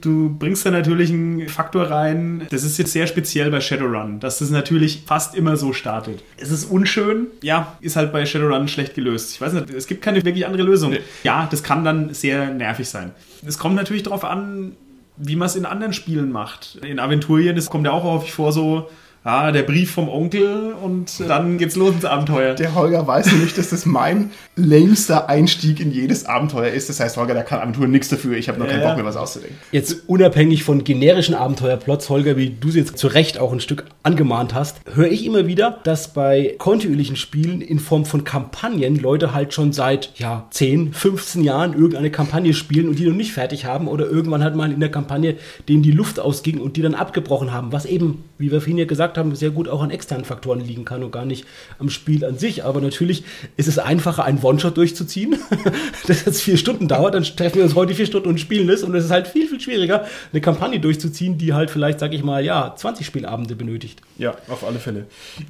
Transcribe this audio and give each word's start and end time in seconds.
Du 0.00 0.36
bringst 0.36 0.66
da 0.66 0.72
natürlich 0.72 1.10
einen 1.10 1.48
Faktor 1.48 1.84
rein, 1.84 2.46
das 2.50 2.64
ist 2.64 2.78
jetzt 2.78 2.92
sehr 2.92 3.06
speziell 3.06 3.50
bei 3.52 3.60
Shadowrun, 3.60 4.18
dass 4.18 4.38
das 4.38 4.50
natürlich 4.50 5.04
fast 5.06 5.36
immer 5.36 5.56
so 5.56 5.72
startet. 5.72 6.22
Es 6.36 6.50
ist 6.50 6.64
unschön, 6.64 7.28
ja, 7.42 7.76
ist 7.80 7.94
halt 7.94 8.12
bei 8.12 8.26
Shadowrun 8.26 8.66
schlecht 8.66 8.94
gelöst. 8.94 9.32
Ich 9.32 9.40
weiß 9.40 9.52
nicht, 9.52 9.70
es 9.70 9.86
gibt 9.86 10.02
keine 10.02 10.24
wirklich 10.24 10.46
andere 10.46 10.62
Lösung. 10.64 10.90
Nee. 10.90 11.00
Ja, 11.22 11.46
das 11.50 11.62
kann 11.62 11.84
dann 11.84 12.14
sehr 12.14 12.50
nervig 12.50 12.88
sein. 12.88 13.12
Es 13.46 13.58
kommt 13.58 13.76
natürlich 13.76 14.04
darauf 14.04 14.24
an, 14.24 14.72
wie 15.18 15.36
man 15.36 15.46
es 15.46 15.56
in 15.56 15.66
anderen 15.66 15.92
Spielen 15.92 16.30
macht. 16.30 16.76
In 16.76 17.00
Aventurien, 17.00 17.56
das 17.56 17.70
kommt 17.70 17.86
ja 17.86 17.92
auch 17.92 18.04
häufig 18.04 18.32
vor, 18.32 18.52
so, 18.52 18.88
ja, 19.28 19.52
der 19.52 19.62
Brief 19.62 19.90
vom 19.90 20.08
Onkel 20.08 20.72
und 20.82 21.20
dann 21.28 21.58
geht's 21.58 21.76
los 21.76 21.92
ins 21.94 22.06
Abenteuer. 22.06 22.54
Der 22.54 22.74
Holger 22.74 23.06
weiß 23.06 23.26
nämlich, 23.32 23.52
dass 23.52 23.68
das 23.68 23.84
mein 23.84 24.30
lamester 24.56 25.28
Einstieg 25.28 25.80
in 25.80 25.92
jedes 25.92 26.24
Abenteuer 26.24 26.70
ist. 26.72 26.88
Das 26.88 26.98
heißt, 26.98 27.18
Holger, 27.18 27.34
der 27.34 27.42
kann 27.42 27.60
Aventur 27.60 27.86
nichts 27.88 28.08
dafür. 28.08 28.38
Ich 28.38 28.48
habe 28.48 28.58
noch 28.58 28.66
keinen 28.66 28.80
Ja. 28.80 28.88
Bock 28.88 28.96
mehr, 28.96 29.04
was 29.04 29.16
auszudenken. 29.16 29.58
Jetzt 29.70 30.08
unabhängig 30.08 30.64
von 30.64 30.82
generischen 30.82 31.34
Abenteuerplots, 31.34 32.08
Holger, 32.08 32.38
wie 32.38 32.56
du 32.58 32.70
sie 32.70 32.78
jetzt 32.78 32.96
zu 32.96 33.06
Recht 33.08 33.38
auch 33.38 33.52
ein 33.52 33.60
Stück 33.60 33.84
angemahnt 34.02 34.54
hast, 34.54 34.80
höre 34.94 35.10
ich 35.10 35.26
immer 35.26 35.46
wieder, 35.46 35.78
dass 35.84 36.14
bei 36.14 36.54
kontinuierlichen 36.56 37.16
Spielen 37.16 37.60
in 37.60 37.80
Form 37.80 38.06
von 38.06 38.24
Kampagnen 38.24 38.96
Leute 38.96 39.34
halt 39.34 39.52
schon 39.52 39.72
seit 39.74 40.10
ja, 40.16 40.46
10, 40.52 40.94
15 40.94 41.44
Jahren 41.44 41.74
irgendeine 41.74 42.10
Kampagne 42.10 42.54
spielen 42.54 42.88
und 42.88 42.98
die 42.98 43.04
noch 43.04 43.14
nicht 43.14 43.32
fertig 43.34 43.66
haben 43.66 43.88
oder 43.88 44.06
irgendwann 44.06 44.42
halt 44.42 44.56
mal 44.56 44.72
in 44.72 44.80
der 44.80 44.90
Kampagne 44.90 45.36
denen 45.68 45.82
die 45.82 45.90
Luft 45.90 46.18
ausging 46.18 46.60
und 46.60 46.78
die 46.78 46.82
dann 46.82 46.94
abgebrochen 46.94 47.52
haben, 47.52 47.72
was 47.72 47.84
eben, 47.84 48.24
wie 48.38 48.50
wir 48.50 48.60
vorhin 48.60 48.78
ja 48.78 48.84
gesagt 48.84 49.18
haben, 49.18 49.34
sehr 49.34 49.50
gut 49.50 49.68
auch 49.68 49.82
an 49.82 49.90
externen 49.90 50.24
Faktoren 50.24 50.60
liegen 50.60 50.84
kann 50.84 51.02
und 51.02 51.10
gar 51.10 51.24
nicht 51.24 51.44
am 51.78 51.90
Spiel 51.90 52.24
an 52.24 52.38
sich. 52.38 52.64
Aber 52.64 52.80
natürlich 52.80 53.24
ist 53.56 53.68
es 53.68 53.78
einfacher, 53.78 54.24
einen 54.24 54.40
One-Shot 54.40 54.76
durchzuziehen, 54.76 55.36
das 56.06 56.24
jetzt 56.24 56.42
vier 56.42 56.56
Stunden 56.56 56.88
dauert, 56.88 57.14
dann 57.14 57.24
treffen 57.24 57.56
wir 57.56 57.64
uns 57.64 57.74
heute 57.74 57.94
vier 57.94 58.06
Stunden 58.06 58.28
und 58.28 58.40
spielen 58.40 58.68
das 58.68 58.82
und 58.82 58.94
es 58.94 59.06
ist 59.06 59.10
halt 59.10 59.26
viel, 59.26 59.48
viel 59.48 59.60
schwieriger, 59.60 60.06
eine 60.32 60.40
Kampagne 60.40 60.80
durchzuziehen, 60.80 61.38
die 61.38 61.52
halt 61.52 61.70
vielleicht, 61.70 62.00
sag 62.00 62.14
ich 62.14 62.22
mal, 62.22 62.44
ja, 62.44 62.74
20 62.74 63.06
Spielabende 63.06 63.56
benötigt. 63.56 64.00
Ja, 64.18 64.34
auf 64.48 64.64
alle 64.64 64.78
Fälle. 64.78 65.06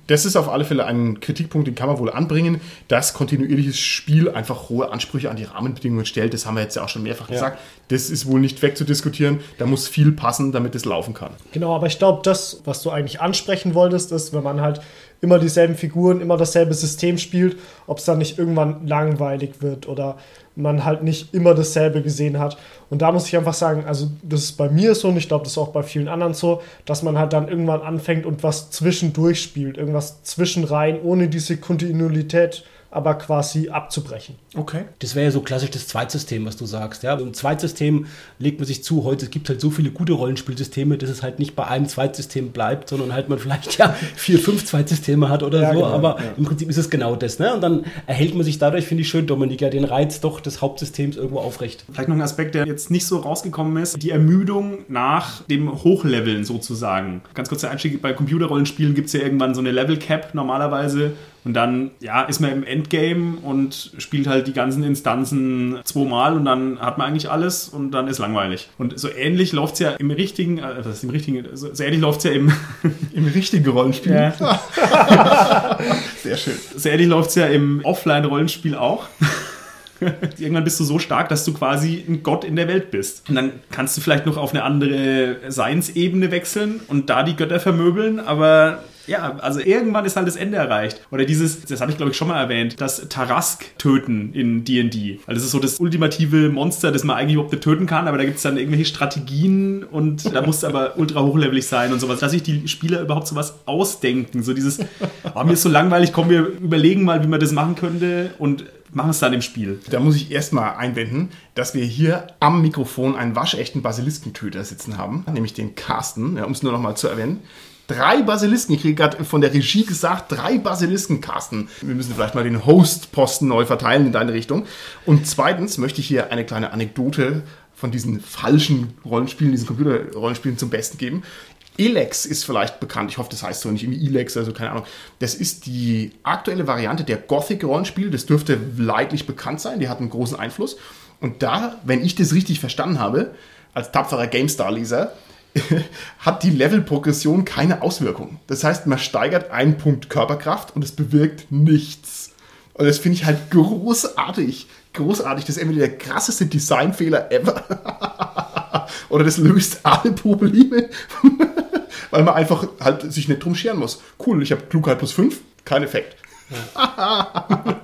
Das 0.06 0.24
ist 0.24 0.36
auf 0.36 0.48
alle 0.48 0.64
Fälle 0.64 0.86
ein 0.86 1.20
Kritikpunkt, 1.20 1.68
den 1.68 1.74
kann 1.74 1.88
man 1.88 1.98
wohl 1.98 2.10
anbringen, 2.10 2.60
dass 2.88 3.14
kontinuierliches 3.14 3.78
Spiel 3.78 4.30
einfach 4.30 4.68
hohe 4.68 4.90
Ansprüche 4.90 5.30
an 5.30 5.36
die 5.36 5.44
Rahmenbedingungen 5.44 6.06
stellt. 6.06 6.34
Das 6.34 6.46
haben 6.46 6.56
wir 6.56 6.62
jetzt 6.62 6.76
ja 6.76 6.84
auch 6.84 6.88
schon 6.88 7.02
mehrfach 7.02 7.28
gesagt. 7.28 7.58
Das 7.88 8.10
ist 8.10 8.26
wohl 8.26 8.40
nicht 8.40 8.60
wegzudiskutieren. 8.62 9.40
Da 9.58 9.66
muss 9.66 9.88
viel 9.88 10.12
passen, 10.12 10.52
damit 10.52 10.74
es 10.74 10.84
laufen 10.84 11.14
kann. 11.14 11.30
Genau, 11.52 11.74
aber 11.74 11.86
ich 11.86 11.98
glaube, 11.98 12.20
das, 12.22 12.60
was 12.64 12.77
du 12.82 12.90
eigentlich 12.90 13.20
ansprechen 13.20 13.74
wolltest, 13.74 14.12
ist, 14.12 14.32
wenn 14.32 14.42
man 14.42 14.60
halt 14.60 14.80
immer 15.20 15.38
dieselben 15.38 15.74
Figuren, 15.74 16.20
immer 16.20 16.36
dasselbe 16.36 16.74
System 16.74 17.18
spielt, 17.18 17.56
ob 17.86 17.98
es 17.98 18.04
dann 18.04 18.18
nicht 18.18 18.38
irgendwann 18.38 18.86
langweilig 18.86 19.60
wird 19.60 19.88
oder 19.88 20.16
man 20.54 20.84
halt 20.84 21.02
nicht 21.02 21.32
immer 21.34 21.54
dasselbe 21.54 22.02
gesehen 22.02 22.38
hat. 22.38 22.58
Und 22.90 23.02
da 23.02 23.12
muss 23.12 23.26
ich 23.28 23.36
einfach 23.36 23.54
sagen, 23.54 23.84
also 23.86 24.08
das 24.22 24.40
ist 24.44 24.52
bei 24.52 24.68
mir 24.68 24.94
so 24.94 25.08
und 25.08 25.16
ich 25.16 25.28
glaube, 25.28 25.44
das 25.44 25.52
ist 25.52 25.58
auch 25.58 25.68
bei 25.68 25.82
vielen 25.82 26.08
anderen 26.08 26.34
so, 26.34 26.62
dass 26.84 27.02
man 27.02 27.18
halt 27.18 27.32
dann 27.32 27.48
irgendwann 27.48 27.80
anfängt 27.80 28.26
und 28.26 28.42
was 28.42 28.70
zwischendurch 28.70 29.40
spielt, 29.40 29.76
irgendwas 29.76 30.22
zwischenrein, 30.24 31.00
ohne 31.00 31.28
diese 31.28 31.56
Kontinuität 31.56 32.64
aber 32.90 33.14
quasi 33.16 33.68
abzubrechen. 33.68 34.36
Okay. 34.54 34.84
Das 35.00 35.14
wäre 35.14 35.26
ja 35.26 35.30
so 35.30 35.42
klassisch 35.42 35.70
das 35.70 35.86
Zweitsystem, 35.88 36.46
was 36.46 36.56
du 36.56 36.64
sagst. 36.64 37.02
Ja? 37.02 37.14
Im 37.14 37.34
Zweitsystem 37.34 38.06
legt 38.38 38.58
man 38.58 38.66
sich 38.66 38.82
zu, 38.82 39.04
heute 39.04 39.26
es 39.26 39.30
gibt 39.30 39.48
halt 39.50 39.60
so 39.60 39.70
viele 39.70 39.90
gute 39.90 40.14
Rollenspielsysteme, 40.14 40.96
dass 40.96 41.10
es 41.10 41.22
halt 41.22 41.38
nicht 41.38 41.54
bei 41.54 41.66
einem 41.66 41.86
Zweitsystem 41.86 42.50
bleibt, 42.50 42.88
sondern 42.88 43.12
halt 43.12 43.28
man 43.28 43.38
vielleicht 43.48 43.76
ja 43.78 43.94
vier, 44.16 44.38
fünf 44.38 44.64
Zweitsysteme 44.64 45.28
hat 45.28 45.42
oder 45.42 45.60
ja, 45.60 45.72
so. 45.72 45.80
Genau, 45.80 45.90
aber 45.92 46.16
ja. 46.18 46.32
im 46.38 46.44
Prinzip 46.44 46.70
ist 46.70 46.78
es 46.78 46.88
genau 46.88 47.14
das. 47.14 47.38
Ne? 47.38 47.52
Und 47.52 47.60
dann 47.60 47.84
erhält 48.06 48.34
man 48.34 48.44
sich 48.44 48.58
dadurch, 48.58 48.86
finde 48.86 49.02
ich 49.02 49.08
schön, 49.08 49.26
Dominik, 49.26 49.60
ja, 49.60 49.68
den 49.68 49.84
Reiz 49.84 50.20
doch 50.20 50.40
des 50.40 50.62
Hauptsystems 50.62 51.16
irgendwo 51.16 51.40
aufrecht. 51.40 51.84
Vielleicht 51.92 52.08
noch 52.08 52.16
ein 52.16 52.22
Aspekt, 52.22 52.54
der 52.54 52.66
jetzt 52.66 52.90
nicht 52.90 53.06
so 53.06 53.18
rausgekommen 53.18 53.82
ist, 53.82 54.02
die 54.02 54.10
Ermüdung 54.10 54.78
nach 54.88 55.42
dem 55.42 55.84
Hochleveln 55.84 56.44
sozusagen. 56.44 57.20
Ganz 57.34 57.50
kurzer 57.50 57.70
Einstieg, 57.70 58.00
bei 58.00 58.14
Computerrollenspielen 58.14 58.94
gibt 58.94 59.08
es 59.08 59.12
ja 59.12 59.20
irgendwann 59.20 59.54
so 59.54 59.60
eine 59.60 59.72
Level 59.72 59.98
Cap 59.98 60.34
normalerweise 60.34 61.12
und 61.48 61.54
dann, 61.54 61.92
ja, 62.00 62.24
ist 62.24 62.40
man 62.40 62.52
im 62.52 62.62
Endgame 62.62 63.38
und 63.38 63.92
spielt 63.96 64.26
halt 64.26 64.48
die 64.48 64.52
ganzen 64.52 64.84
Instanzen 64.84 65.78
zweimal 65.82 66.36
und 66.36 66.44
dann 66.44 66.78
hat 66.78 66.98
man 66.98 67.06
eigentlich 67.06 67.30
alles 67.30 67.70
und 67.70 67.92
dann 67.92 68.06
ist 68.06 68.18
langweilig. 68.18 68.68
Und 68.76 68.98
so 68.98 69.08
ähnlich 69.08 69.52
läuft 69.52 69.72
es 69.72 69.80
ja 69.80 69.92
im 69.92 70.10
richtigen, 70.10 70.58
äh, 70.58 70.84
was 70.84 70.96
ist 70.96 71.04
im 71.04 71.08
richtigen, 71.08 71.46
so, 71.54 71.74
so 71.74 71.82
ähnlich 71.82 72.02
läuft 72.02 72.18
es 72.18 72.24
ja 72.24 72.32
im, 72.32 72.52
im 73.14 73.26
richtigen 73.28 73.66
Rollenspiel. 73.66 74.12
Ja. 74.12 74.34
Sehr 76.22 76.36
schön. 76.36 76.52
So 76.76 76.86
ähnlich 76.90 77.08
läuft 77.08 77.30
es 77.30 77.36
ja 77.36 77.46
im 77.46 77.80
Offline-Rollenspiel 77.82 78.74
auch. 78.74 79.06
Irgendwann 80.38 80.64
bist 80.64 80.78
du 80.80 80.84
so 80.84 80.98
stark, 80.98 81.30
dass 81.30 81.46
du 81.46 81.54
quasi 81.54 82.04
ein 82.06 82.22
Gott 82.22 82.44
in 82.44 82.56
der 82.56 82.68
Welt 82.68 82.90
bist. 82.90 83.26
Und 83.26 83.36
dann 83.36 83.52
kannst 83.70 83.96
du 83.96 84.02
vielleicht 84.02 84.26
noch 84.26 84.36
auf 84.36 84.52
eine 84.52 84.64
andere 84.64 85.36
Seinsebene 85.48 86.30
wechseln 86.30 86.82
und 86.88 87.08
da 87.08 87.22
die 87.22 87.36
Götter 87.36 87.58
vermöbeln, 87.58 88.20
aber 88.20 88.84
ja, 89.08 89.36
also 89.38 89.60
irgendwann 89.60 90.04
ist 90.04 90.16
halt 90.16 90.28
das 90.28 90.36
Ende 90.36 90.58
erreicht. 90.58 91.00
Oder 91.10 91.24
dieses, 91.24 91.62
das 91.64 91.80
habe 91.80 91.90
ich 91.90 91.96
glaube 91.96 92.12
ich 92.12 92.16
schon 92.16 92.28
mal 92.28 92.40
erwähnt, 92.40 92.80
das 92.80 93.08
Tarask 93.08 93.64
töten 93.78 94.32
in 94.34 94.64
D&D. 94.64 95.20
Weil 95.26 95.34
das 95.34 95.44
ist 95.44 95.50
so 95.50 95.58
das 95.58 95.80
ultimative 95.80 96.50
Monster, 96.50 96.92
das 96.92 97.04
man 97.04 97.16
eigentlich 97.16 97.34
überhaupt 97.34 97.52
nicht 97.52 97.64
töten 97.64 97.86
kann, 97.86 98.06
aber 98.06 98.18
da 98.18 98.24
gibt 98.24 98.36
es 98.36 98.42
dann 98.42 98.56
irgendwelche 98.56 98.84
Strategien 98.84 99.82
und 99.84 100.34
da 100.34 100.42
muss 100.42 100.62
aber 100.62 100.98
ultra 100.98 101.22
hochlevelig 101.22 101.66
sein 101.66 101.92
und 101.92 102.00
sowas. 102.00 102.20
Dass 102.20 102.32
sich 102.32 102.42
die 102.42 102.68
Spieler 102.68 103.00
überhaupt 103.00 103.26
sowas 103.26 103.54
ausdenken. 103.66 104.42
So 104.42 104.52
dieses, 104.52 104.78
oh, 105.34 105.44
mir 105.44 105.54
ist 105.54 105.62
so 105.62 105.68
langweilig, 105.68 106.12
komm, 106.12 106.28
wir 106.28 106.42
überlegen 106.42 107.04
mal, 107.04 107.22
wie 107.24 107.28
man 107.28 107.40
das 107.40 107.52
machen 107.52 107.74
könnte 107.74 108.30
und 108.38 108.64
machen 108.92 109.10
es 109.10 109.18
dann 109.18 109.32
im 109.32 109.42
Spiel. 109.42 109.80
Da 109.90 110.00
muss 110.00 110.16
ich 110.16 110.30
erstmal 110.30 110.76
einwenden, 110.76 111.30
dass 111.54 111.74
wir 111.74 111.84
hier 111.84 112.26
am 112.40 112.62
Mikrofon 112.62 113.16
einen 113.16 113.36
waschechten 113.36 113.82
Basiliskentöter 113.82 114.64
sitzen 114.64 114.98
haben, 114.98 115.24
nämlich 115.32 115.54
den 115.54 115.74
Carsten, 115.74 116.36
ja, 116.36 116.44
um 116.44 116.52
es 116.52 116.62
nur 116.62 116.72
noch 116.72 116.80
mal 116.80 116.94
zu 116.94 117.08
erwähnen. 117.08 117.40
Drei 117.88 118.20
Basilisken. 118.20 118.74
Ich 118.74 118.82
kriege 118.82 118.94
gerade 118.94 119.24
von 119.24 119.40
der 119.40 119.52
Regie 119.52 119.84
gesagt, 119.84 120.30
drei 120.30 120.58
Basilisken, 120.58 121.22
Carsten. 121.22 121.70
Wir 121.80 121.94
müssen 121.94 122.14
vielleicht 122.14 122.34
mal 122.34 122.44
den 122.44 122.66
Host-Posten 122.66 123.48
neu 123.48 123.64
verteilen 123.64 124.04
in 124.04 124.12
deine 124.12 124.34
Richtung. 124.34 124.66
Und 125.06 125.26
zweitens 125.26 125.78
möchte 125.78 126.02
ich 126.02 126.06
hier 126.06 126.30
eine 126.30 126.44
kleine 126.44 126.72
Anekdote 126.72 127.42
von 127.74 127.90
diesen 127.90 128.20
falschen 128.20 128.92
Rollenspielen, 129.06 129.52
diesen 129.52 129.66
Computerrollenspielen 129.66 130.58
zum 130.58 130.68
Besten 130.68 130.98
geben. 130.98 131.22
Elex 131.78 132.26
ist 132.26 132.44
vielleicht 132.44 132.78
bekannt, 132.78 133.10
ich 133.10 133.16
hoffe, 133.16 133.30
das 133.30 133.42
heißt 133.42 133.62
so 133.62 133.70
nicht 133.70 133.84
irgendwie 133.84 134.06
Elex, 134.06 134.36
also 134.36 134.52
keine 134.52 134.72
Ahnung. 134.72 134.84
Das 135.20 135.34
ist 135.34 135.64
die 135.64 136.10
aktuelle 136.24 136.66
Variante 136.66 137.04
der 137.04 137.16
Gothic-Rollenspiel. 137.16 138.10
Das 138.10 138.26
dürfte 138.26 138.58
leidlich 138.76 139.26
bekannt 139.26 139.62
sein, 139.62 139.80
die 139.80 139.88
hat 139.88 140.00
einen 140.00 140.10
großen 140.10 140.38
Einfluss. 140.38 140.76
Und 141.20 141.42
da, 141.42 141.76
wenn 141.84 142.04
ich 142.04 142.14
das 142.14 142.34
richtig 142.34 142.60
verstanden 142.60 142.98
habe, 142.98 143.30
als 143.72 143.92
tapferer 143.92 144.26
GameStar-Leser, 144.26 145.14
hat 146.18 146.42
die 146.42 146.50
Levelprogression 146.50 147.44
keine 147.44 147.82
Auswirkung. 147.82 148.40
Das 148.46 148.64
heißt, 148.64 148.86
man 148.86 148.98
steigert 148.98 149.50
einen 149.50 149.78
Punkt 149.78 150.10
Körperkraft 150.10 150.74
und 150.74 150.84
es 150.84 150.92
bewirkt 150.92 151.50
nichts. 151.50 152.32
Und 152.74 152.86
das 152.86 152.98
finde 152.98 153.16
ich 153.16 153.24
halt 153.24 153.50
großartig. 153.50 154.68
Großartig. 154.94 155.44
Das 155.44 155.56
ist 155.56 155.62
entweder 155.62 155.86
der 155.86 155.98
krasseste 155.98 156.46
Designfehler 156.46 157.30
ever. 157.32 158.86
Oder 159.08 159.24
das 159.24 159.38
löst 159.38 159.80
alle 159.84 160.12
Probleme. 160.12 160.88
Weil 162.10 162.22
man 162.22 162.34
einfach 162.34 162.66
halt 162.80 163.12
sich 163.12 163.28
nicht 163.28 163.44
drum 163.44 163.54
scheren 163.54 163.78
muss. 163.78 164.00
Cool, 164.24 164.42
ich 164.42 164.52
habe 164.52 164.62
Klugheit 164.62 164.98
plus 164.98 165.12
5, 165.12 165.40
kein 165.64 165.82
Effekt. 165.82 166.16
Ja. 166.50 167.80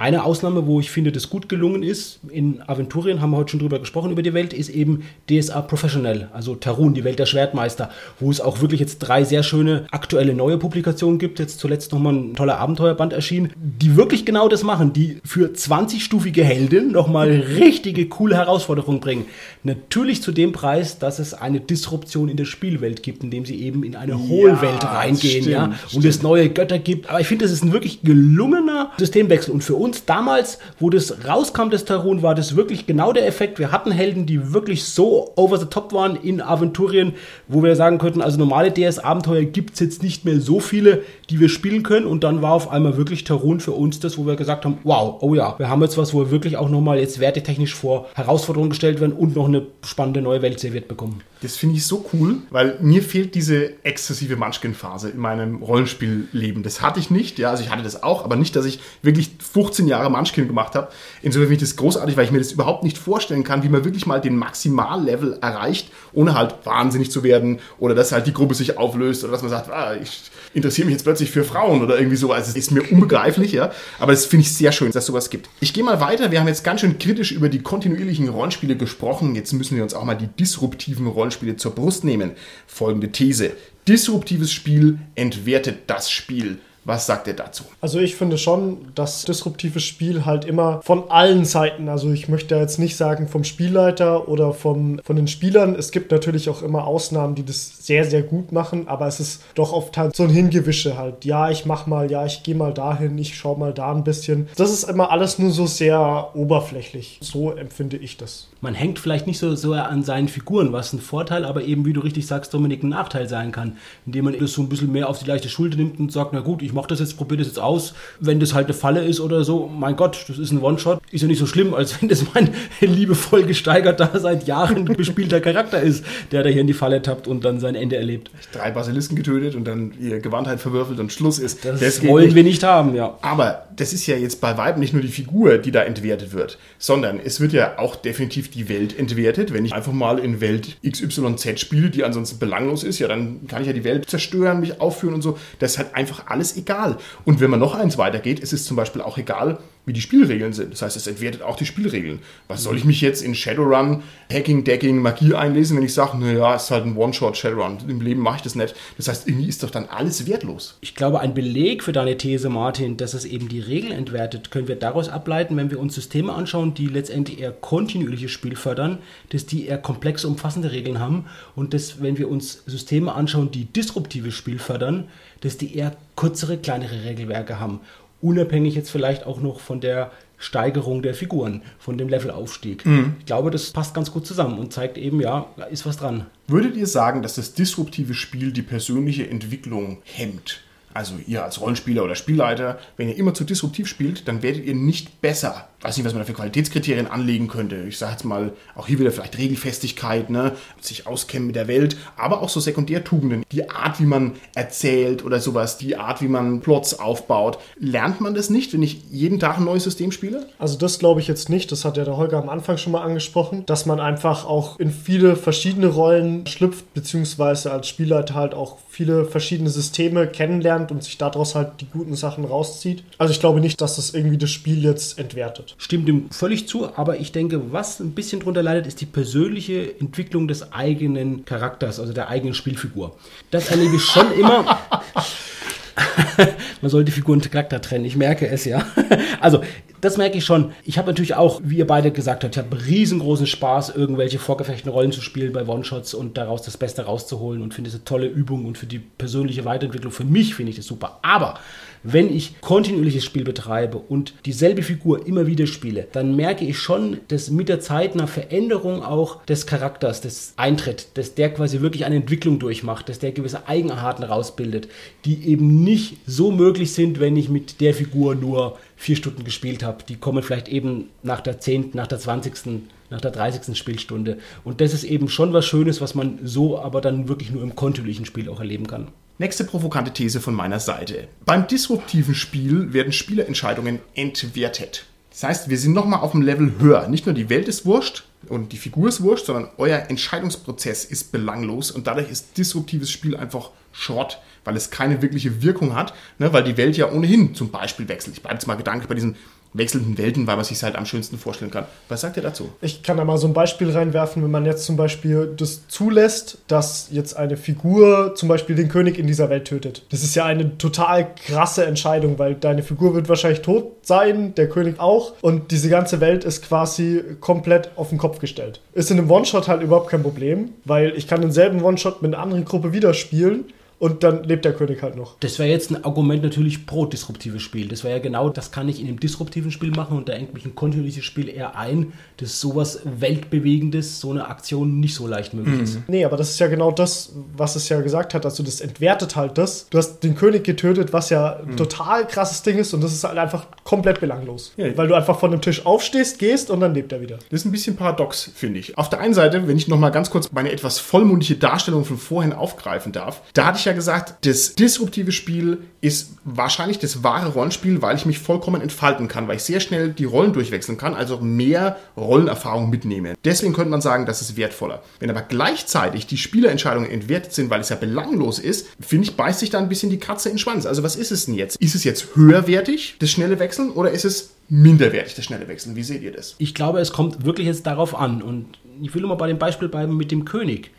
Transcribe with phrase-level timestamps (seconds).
[0.00, 3.58] Eine Ausnahme, wo ich finde, das gut gelungen ist, in Aventurien haben wir heute schon
[3.58, 7.90] drüber gesprochen, über die Welt, ist eben DSA Professional, also Tarun, die Welt der Schwertmeister,
[8.20, 11.40] wo es auch wirklich jetzt drei sehr schöne aktuelle neue Publikationen gibt.
[11.40, 16.44] Jetzt zuletzt nochmal ein toller Abenteuerband erschienen, die wirklich genau das machen, die für 20-stufige
[16.44, 19.24] Helden nochmal richtige coole Herausforderungen bringen.
[19.64, 23.82] Natürlich zu dem Preis, dass es eine Disruption in der Spielwelt gibt, indem sie eben
[23.82, 26.04] in eine Hohlwelt ja, reingehen, stimmt, ja, und stimmt.
[26.04, 27.10] es neue Götter gibt.
[27.10, 30.90] Aber ich finde, das ist ein wirklich gelungener Systemwechsel und für uns uns damals, wo
[30.90, 33.58] das rauskam, das Tarun, war das wirklich genau der Effekt.
[33.58, 37.14] Wir hatten Helden, die wirklich so over the top waren in Aventurien,
[37.48, 41.40] wo wir sagen könnten, also normale DS-Abenteuer gibt es jetzt nicht mehr so viele, die
[41.40, 42.06] wir spielen können.
[42.06, 45.16] Und dann war auf einmal wirklich Tarun für uns das, wo wir gesagt haben, wow,
[45.20, 48.70] oh ja, wir haben jetzt was, wo wir wirklich auch nochmal jetzt wertetechnisch vor Herausforderungen
[48.70, 51.22] gestellt werden und noch eine spannende neue Welt serviert bekommen.
[51.40, 56.62] Das finde ich so cool, weil mir fehlt diese exzessive Munchkin-Phase in meinem Rollenspielleben.
[56.64, 59.30] Das hatte ich nicht, ja, also ich hatte das auch, aber nicht, dass ich wirklich
[59.38, 60.88] 15 Jahre Munchkin gemacht habe.
[61.22, 63.84] Insofern finde ich das großartig, weil ich mir das überhaupt nicht vorstellen kann, wie man
[63.84, 68.54] wirklich mal den Maximallevel erreicht, ohne halt wahnsinnig zu werden oder dass halt die Gruppe
[68.54, 71.98] sich auflöst oder dass man sagt, ah, ich interessiere mich jetzt plötzlich für Frauen oder
[71.98, 72.32] irgendwie so.
[72.32, 75.30] Also es ist mir unbegreiflich, ja, aber das finde ich sehr schön, dass es sowas
[75.30, 75.48] gibt.
[75.60, 76.30] Ich gehe mal weiter.
[76.30, 79.34] Wir haben jetzt ganz schön kritisch über die kontinuierlichen Rollenspiele gesprochen.
[79.34, 82.32] Jetzt müssen wir uns auch mal die disruptiven Rollenspiele zur Brust nehmen.
[82.66, 83.52] Folgende These.
[83.86, 86.58] Disruptives Spiel entwertet das Spiel.
[86.88, 87.64] Was sagt er dazu?
[87.82, 92.56] Also ich finde schon, dass disruptives Spiel halt immer von allen Seiten, also ich möchte
[92.56, 96.86] jetzt nicht sagen vom Spielleiter oder vom, von den Spielern, es gibt natürlich auch immer
[96.86, 100.30] Ausnahmen, die das sehr, sehr gut machen, aber es ist doch oft halt so ein
[100.30, 101.26] Hingewische halt.
[101.26, 104.48] Ja, ich mach mal, ja, ich gehe mal dahin, ich schau mal da ein bisschen.
[104.56, 107.18] Das ist immer alles nur so sehr oberflächlich.
[107.20, 108.48] So empfinde ich das.
[108.62, 111.92] Man hängt vielleicht nicht so, so an seinen Figuren, was ein Vorteil, aber eben, wie
[111.92, 115.10] du richtig sagst, Dominik, ein Nachteil sein kann, indem man das so ein bisschen mehr
[115.10, 117.48] auf die leichte Schulter nimmt und sagt, na gut, ich mache das jetzt, probiere das
[117.48, 117.94] jetzt aus.
[118.20, 121.00] Wenn das halt eine Falle ist oder so, mein Gott, das ist ein One-Shot.
[121.10, 125.80] Ist ja nicht so schlimm, als wenn das mein liebevoll gesteigerter, seit Jahren bespielter Charakter
[125.80, 128.30] ist, der da hier in die Falle tappt und dann sein Ende erlebt.
[128.52, 131.64] Drei Basilisken getötet und dann ihr Gewandheit verwürfelt und Schluss ist.
[131.64, 132.36] Das, das wollen nicht.
[132.36, 133.18] wir nicht haben, ja.
[133.22, 136.58] Aber das ist ja jetzt bei Weitem nicht nur die Figur, die da entwertet wird,
[136.78, 139.52] sondern es wird ja auch definitiv die Welt entwertet.
[139.52, 143.62] Wenn ich einfach mal in Welt XYZ spiele, die ansonsten belanglos ist, ja, dann kann
[143.62, 145.38] ich ja die Welt zerstören, mich aufführen und so.
[145.58, 146.98] Das ist halt einfach alles egal.
[147.24, 150.52] Und wenn man noch eins weitergeht, es ist zum Beispiel auch egal, wie die Spielregeln
[150.52, 150.72] sind.
[150.72, 152.20] Das heißt, es entwertet auch die Spielregeln.
[152.46, 156.54] Was soll ich mich jetzt in Shadowrun, Hacking, Decking, Magie einlesen, wenn ich sage, naja,
[156.54, 157.78] es ist halt ein One-Shot Shadowrun.
[157.88, 158.74] Im Leben mache ich das nicht.
[158.98, 160.76] Das heißt, irgendwie ist doch dann alles wertlos.
[160.82, 164.68] Ich glaube, ein Beleg für deine These, Martin, dass es eben die Regeln entwertet, können
[164.68, 168.98] wir daraus ableiten, wenn wir uns Systeme anschauen, die letztendlich eher kontinuierliches Spiel fördern,
[169.30, 171.24] dass die eher komplexe, umfassende Regeln haben
[171.56, 175.08] und dass, wenn wir uns Systeme anschauen, die disruptives Spiel fördern,
[175.40, 177.80] dass die eher kürzere, kleinere Regelwerke haben
[178.20, 182.86] unabhängig jetzt vielleicht auch noch von der Steigerung der Figuren, von dem Levelaufstieg.
[182.86, 183.16] Mhm.
[183.18, 186.26] Ich glaube, das passt ganz gut zusammen und zeigt eben, ja, da ist was dran.
[186.46, 190.60] Würdet ihr sagen, dass das disruptive Spiel die persönliche Entwicklung hemmt?
[190.98, 194.74] Also ihr als Rollenspieler oder Spielleiter, wenn ihr immer zu disruptiv spielt, dann werdet ihr
[194.74, 197.76] nicht besser weiß nicht, was man da für Qualitätskriterien anlegen könnte.
[197.88, 200.52] Ich sage jetzt mal, auch hier wieder vielleicht Regelfestigkeit, ne?
[200.80, 203.44] sich auskennen mit der Welt, aber auch so Sekundärtugenden.
[203.52, 207.58] Die Art, wie man erzählt oder sowas, die Art, wie man Plots aufbaut.
[207.78, 210.48] Lernt man das nicht, wenn ich jeden Tag ein neues System spiele?
[210.58, 211.70] Also das glaube ich jetzt nicht.
[211.70, 214.90] Das hat ja der Holger am Anfang schon mal angesprochen, dass man einfach auch in
[214.90, 221.18] viele verschiedene Rollen schlüpft, beziehungsweise als Spielleiter halt auch viele verschiedene Systeme kennenlernt und sich
[221.18, 223.04] daraus halt die guten Sachen rauszieht.
[223.18, 225.74] Also ich glaube nicht, dass das irgendwie das Spiel jetzt entwertet.
[225.78, 229.98] Stimmt dem völlig zu, aber ich denke, was ein bisschen drunter leidet, ist die persönliche
[230.00, 233.16] Entwicklung des eigenen Charakters, also der eigenen Spielfigur.
[233.50, 234.78] Das erlebe ich schon immer.
[236.82, 238.86] Man soll die Figur und Charakter trennen, ich merke es ja.
[239.40, 239.62] Also,
[240.00, 240.72] das merke ich schon.
[240.84, 244.90] Ich habe natürlich auch, wie ihr beide gesagt habt, ich habe riesengroßen Spaß, irgendwelche vorgefechten
[244.90, 248.26] Rollen zu spielen bei One-Shots und daraus das Beste rauszuholen und finde es eine tolle
[248.26, 251.18] Übung und für die persönliche Weiterentwicklung, für mich finde ich das super.
[251.22, 251.58] Aber
[252.02, 257.18] wenn ich kontinuierliches Spiel betreibe und dieselbe Figur immer wieder spiele, dann merke ich schon,
[257.28, 262.04] dass mit der Zeit eine Veränderung auch des Charakters des eintritt, dass der quasi wirklich
[262.04, 264.88] eine Entwicklung durchmacht, dass der gewisse Eigenarten rausbildet,
[265.24, 269.82] die eben nicht so möglich sind, wenn ich mit der Figur nur vier Stunden gespielt
[269.82, 270.04] habe.
[270.08, 273.76] Die kommen vielleicht eben nach der 10., nach der 20., nach der 30.
[273.76, 274.38] Spielstunde.
[274.64, 277.74] Und das ist eben schon was Schönes, was man so aber dann wirklich nur im
[277.74, 279.08] kontinuierlichen Spiel auch erleben kann.
[279.40, 281.28] Nächste provokante These von meiner Seite.
[281.44, 285.06] Beim disruptiven Spiel werden Spielerentscheidungen entwertet.
[285.30, 287.06] Das heißt, wir sind nochmal auf dem Level höher.
[287.06, 291.30] Nicht nur die Welt ist wurscht und die Figur ist wurscht, sondern euer Entscheidungsprozess ist
[291.30, 296.52] belanglos und dadurch ist disruptives Spiel einfach Schrott, weil es keine wirkliche Wirkung hat, ne,
[296.52, 298.36] weil die Welt ja ohnehin zum Beispiel wechselt.
[298.36, 299.34] Ich bleibe jetzt mal gedanklich bei diesem
[299.74, 301.84] wechselnden Welten, weil man sich halt am schönsten vorstellen kann.
[302.08, 302.70] Was sagt ihr dazu?
[302.80, 306.58] Ich kann da mal so ein Beispiel reinwerfen, wenn man jetzt zum Beispiel das zulässt,
[306.68, 310.04] dass jetzt eine Figur zum Beispiel den König in dieser Welt tötet.
[310.10, 314.68] Das ist ja eine total krasse Entscheidung, weil deine Figur wird wahrscheinlich tot sein, der
[314.68, 318.80] König auch und diese ganze Welt ist quasi komplett auf den Kopf gestellt.
[318.94, 322.42] Ist in einem One-Shot halt überhaupt kein Problem, weil ich kann denselben One-Shot mit einer
[322.42, 323.66] anderen Gruppe wieder spielen
[323.98, 325.36] und dann lebt der König halt noch.
[325.40, 327.88] Das wäre jetzt ein Argument natürlich pro disruptives Spiel.
[327.88, 330.54] Das wäre ja genau, das kann ich in einem disruptiven Spiel machen und da engt
[330.54, 335.54] mich ein kontinuierliches Spiel eher ein, dass sowas Weltbewegendes, so eine Aktion nicht so leicht
[335.54, 335.82] möglich mhm.
[335.82, 335.98] ist.
[336.06, 338.44] Nee, aber das ist ja genau das, was es ja gesagt hat.
[338.44, 339.88] Also das entwertet halt das.
[339.88, 341.76] Du hast den König getötet, was ja ein mhm.
[341.76, 344.72] total krasses Ding ist und das ist halt einfach komplett belanglos.
[344.76, 344.96] Ja.
[344.96, 347.38] Weil du einfach von dem Tisch aufstehst, gehst und dann lebt er wieder.
[347.50, 348.96] Das ist ein bisschen paradox, finde ich.
[348.96, 352.52] Auf der einen Seite, wenn ich nochmal ganz kurz meine etwas vollmundige Darstellung von vorhin
[352.52, 358.00] aufgreifen darf, da hatte ich ja gesagt, das disruptive Spiel ist wahrscheinlich das wahre Rollenspiel,
[358.02, 361.40] weil ich mich vollkommen entfalten kann, weil ich sehr schnell die Rollen durchwechseln kann, also
[361.40, 363.34] mehr Rollenerfahrung mitnehme.
[363.44, 365.02] Deswegen könnte man sagen, das ist wertvoller.
[365.18, 369.60] Wenn aber gleichzeitig die Spielerentscheidungen entwertet sind, weil es ja belanglos ist, finde ich, beißt
[369.60, 370.86] sich da ein bisschen die Katze in den Schwanz.
[370.86, 371.76] Also was ist es denn jetzt?
[371.76, 375.96] Ist es jetzt höherwertig, das schnelle Wechseln, oder ist es minderwertig, das schnelle Wechseln?
[375.96, 376.54] Wie seht ihr das?
[376.58, 378.42] Ich glaube, es kommt wirklich jetzt darauf an.
[378.42, 380.90] Und ich will mal bei dem Beispiel bleiben mit dem König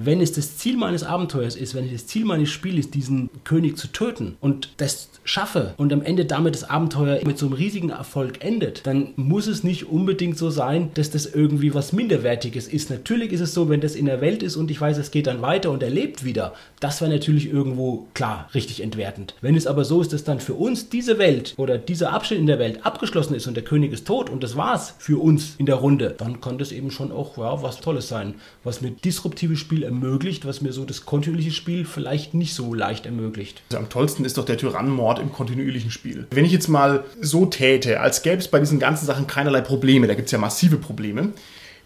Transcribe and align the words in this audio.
wenn 0.00 0.20
es 0.20 0.32
das 0.32 0.56
Ziel 0.56 0.76
meines 0.76 1.02
Abenteuers 1.02 1.56
ist, 1.56 1.74
wenn 1.74 1.86
es 1.86 1.92
das 1.92 2.06
Ziel 2.06 2.24
meines 2.24 2.50
Spiels 2.50 2.86
ist, 2.86 2.94
diesen 2.94 3.30
König 3.42 3.76
zu 3.76 3.88
töten 3.88 4.36
und 4.40 4.70
das 4.76 5.08
schaffe 5.28 5.74
und 5.76 5.92
am 5.92 6.02
Ende 6.02 6.24
damit 6.24 6.54
das 6.54 6.68
Abenteuer 6.68 7.20
mit 7.24 7.38
so 7.38 7.46
einem 7.46 7.54
riesigen 7.54 7.90
Erfolg 7.90 8.44
endet, 8.44 8.86
dann 8.86 9.08
muss 9.16 9.46
es 9.46 9.62
nicht 9.62 9.88
unbedingt 9.88 10.38
so 10.38 10.50
sein, 10.50 10.90
dass 10.94 11.10
das 11.10 11.26
irgendwie 11.26 11.74
was 11.74 11.92
Minderwertiges 11.92 12.66
ist. 12.66 12.90
Natürlich 12.90 13.32
ist 13.32 13.40
es 13.40 13.54
so, 13.54 13.68
wenn 13.68 13.80
das 13.80 13.94
in 13.94 14.06
der 14.06 14.20
Welt 14.20 14.42
ist 14.42 14.56
und 14.56 14.70
ich 14.70 14.80
weiß, 14.80 14.96
es 14.98 15.10
geht 15.10 15.26
dann 15.26 15.42
weiter 15.42 15.70
und 15.70 15.82
er 15.82 15.90
lebt 15.90 16.24
wieder, 16.24 16.54
das 16.80 17.00
wäre 17.00 17.10
natürlich 17.10 17.50
irgendwo 17.50 18.06
klar 18.14 18.48
richtig 18.54 18.82
entwertend. 18.82 19.34
Wenn 19.40 19.56
es 19.56 19.66
aber 19.66 19.84
so 19.84 20.00
ist, 20.00 20.12
dass 20.12 20.24
dann 20.24 20.40
für 20.40 20.54
uns 20.54 20.88
diese 20.88 21.18
Welt 21.18 21.54
oder 21.56 21.76
dieser 21.76 22.12
Abschnitt 22.12 22.40
in 22.40 22.46
der 22.46 22.58
Welt 22.58 22.86
abgeschlossen 22.86 23.34
ist 23.34 23.46
und 23.46 23.54
der 23.54 23.64
König 23.64 23.92
ist 23.92 24.06
tot 24.06 24.30
und 24.30 24.42
das 24.42 24.56
war's 24.56 24.94
für 24.98 25.20
uns 25.20 25.54
in 25.58 25.66
der 25.66 25.76
Runde, 25.76 26.14
dann 26.16 26.40
kann 26.40 26.58
das 26.58 26.72
eben 26.72 26.90
schon 26.90 27.12
auch 27.12 27.36
ja, 27.36 27.62
was 27.62 27.80
Tolles 27.80 28.08
sein, 28.08 28.34
was 28.64 28.80
mir 28.80 28.90
disruptives 28.90 29.58
Spiel 29.58 29.82
ermöglicht, 29.82 30.46
was 30.46 30.62
mir 30.62 30.72
so 30.72 30.84
das 30.84 31.04
kontinuierliche 31.04 31.54
Spiel 31.54 31.84
vielleicht 31.84 32.32
nicht 32.34 32.54
so 32.54 32.72
leicht 32.72 33.04
ermöglicht. 33.04 33.62
Also 33.70 33.78
am 33.78 33.90
tollsten 33.90 34.24
ist 34.24 34.38
doch 34.38 34.44
der 34.44 34.56
Tyrannenmord 34.56 35.17
im 35.20 35.32
kontinuierlichen 35.32 35.90
Spiel. 35.90 36.26
Wenn 36.30 36.44
ich 36.44 36.52
jetzt 36.52 36.68
mal 36.68 37.04
so 37.20 37.46
täte, 37.46 38.00
als 38.00 38.22
gäbe 38.22 38.38
es 38.38 38.48
bei 38.48 38.58
diesen 38.60 38.78
ganzen 38.78 39.06
Sachen 39.06 39.26
keinerlei 39.26 39.60
Probleme, 39.60 40.06
da 40.06 40.14
gibt 40.14 40.26
es 40.26 40.32
ja 40.32 40.38
massive 40.38 40.76
Probleme, 40.76 41.32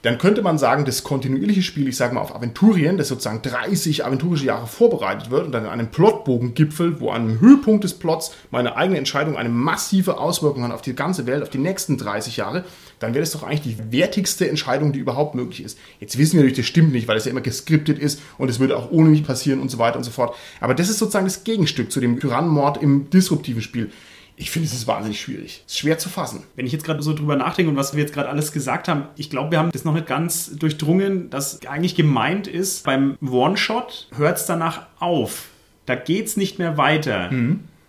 dann 0.03 0.19
könnte 0.19 0.43
man 0.43 0.59
sagen, 0.59 0.85
das 0.85 1.05
kontinuierliche 1.05 1.63
Spiel, 1.63 1.89
ich 1.89 1.97
sage 1.97 2.15
mal 2.15 2.21
auf 2.21 2.35
Aventurien, 2.35 2.99
das 2.99 3.07
sozusagen 3.09 3.41
30 3.41 4.05
aventurische 4.05 4.47
Jahre 4.47 4.67
vorbereitet 4.67 5.31
wird 5.31 5.47
und 5.47 5.53
dann 5.53 5.65
in 5.65 5.71
einem 5.71 5.89
Plotbogen 5.89 6.55
gipfelt, 6.55 7.01
wo 7.01 7.11
an 7.11 7.23
einem 7.23 7.41
Höhepunkt 7.41 7.85
des 7.85 7.95
Plots 7.95 8.35
meine 8.51 8.77
eigene 8.77 8.99
Entscheidung 8.99 9.37
eine 9.37 9.49
massive 9.49 10.19
Auswirkung 10.19 10.65
hat 10.65 10.73
auf 10.73 10.83
die 10.83 10.97
ganze 10.97 11.27
Welt, 11.27 11.43
auf 11.43 11.51
die 11.51 11.59
nächsten 11.59 11.99
30 11.99 12.37
Jahre, 12.37 12.65
dann 12.99 13.15
wäre 13.15 13.23
das 13.23 13.31
doch 13.31 13.45
eigentlich 13.45 13.77
die 13.77 13.93
wertigste 13.93 14.49
Entscheidung, 14.49 14.93
die 14.93 14.99
überhaupt 14.99 15.37
möglich 15.37 15.63
ist. 15.63 15.79
Jetzt 16.01 16.19
wissen 16.19 16.33
wir 16.33 16.41
natürlich, 16.41 16.59
das 16.59 16.67
stimmt 16.67 16.93
nicht, 16.93 17.07
weil 17.07 17.17
es 17.17 17.25
ja 17.25 17.31
immer 17.31 17.41
geskriptet 17.41 18.01
ist 18.01 18.21
und 18.39 18.49
es 18.49 18.59
würde 18.59 18.77
auch 18.77 18.91
ohne 18.91 19.09
mich 19.09 19.25
passieren 19.25 19.61
und 19.61 19.71
so 19.71 19.79
weiter 19.79 19.99
und 19.99 20.05
so 20.05 20.11
fort. 20.11 20.35
Aber 20.61 20.75
das 20.75 20.89
ist 20.89 20.99
sozusagen 20.99 21.27
das 21.27 21.45
Gegenstück 21.45 21.93
zu 21.93 22.01
dem 22.01 22.19
Tyrannenmord 22.19 22.83
im 22.83 23.09
disruptiven 23.11 23.63
Spiel. 23.63 23.93
Ich 24.43 24.51
finde, 24.51 24.67
es 24.67 24.75
ist 24.75 24.89
wahnsinnig 24.89 25.21
schwierig. 25.21 25.63
Es 25.67 25.75
ist 25.75 25.79
schwer 25.79 25.99
zu 25.99 26.09
fassen. 26.09 26.43
Wenn 26.57 26.67
ich 26.67 26.73
jetzt 26.73 26.85
gerade 26.85 27.01
so 27.01 27.15
drüber 27.15 27.37
nachdenke 27.37 27.71
und 27.71 27.77
was 27.77 27.95
wir 27.95 28.03
jetzt 28.03 28.13
gerade 28.13 28.29
alles 28.29 28.51
gesagt 28.51 28.89
haben, 28.89 29.05
ich 29.17 29.31
glaube, 29.31 29.53
wir 29.53 29.59
haben 29.61 29.71
das 29.71 29.85
noch 29.85 29.95
nicht 29.95 30.09
ganz 30.09 30.57
durchdrungen, 30.57 31.31
dass 31.31 31.65
eigentlich 31.65 31.95
gemeint 31.95 32.49
ist, 32.49 32.85
beim 32.85 33.17
One-Shot 33.21 34.09
hört 34.17 34.39
es 34.39 34.47
danach 34.47 34.87
auf. 34.99 35.45
Da 35.87 35.95
geht 35.95 36.27
es 36.27 36.37
nicht 36.37 36.59
mehr 36.59 36.77
weiter. 36.77 37.31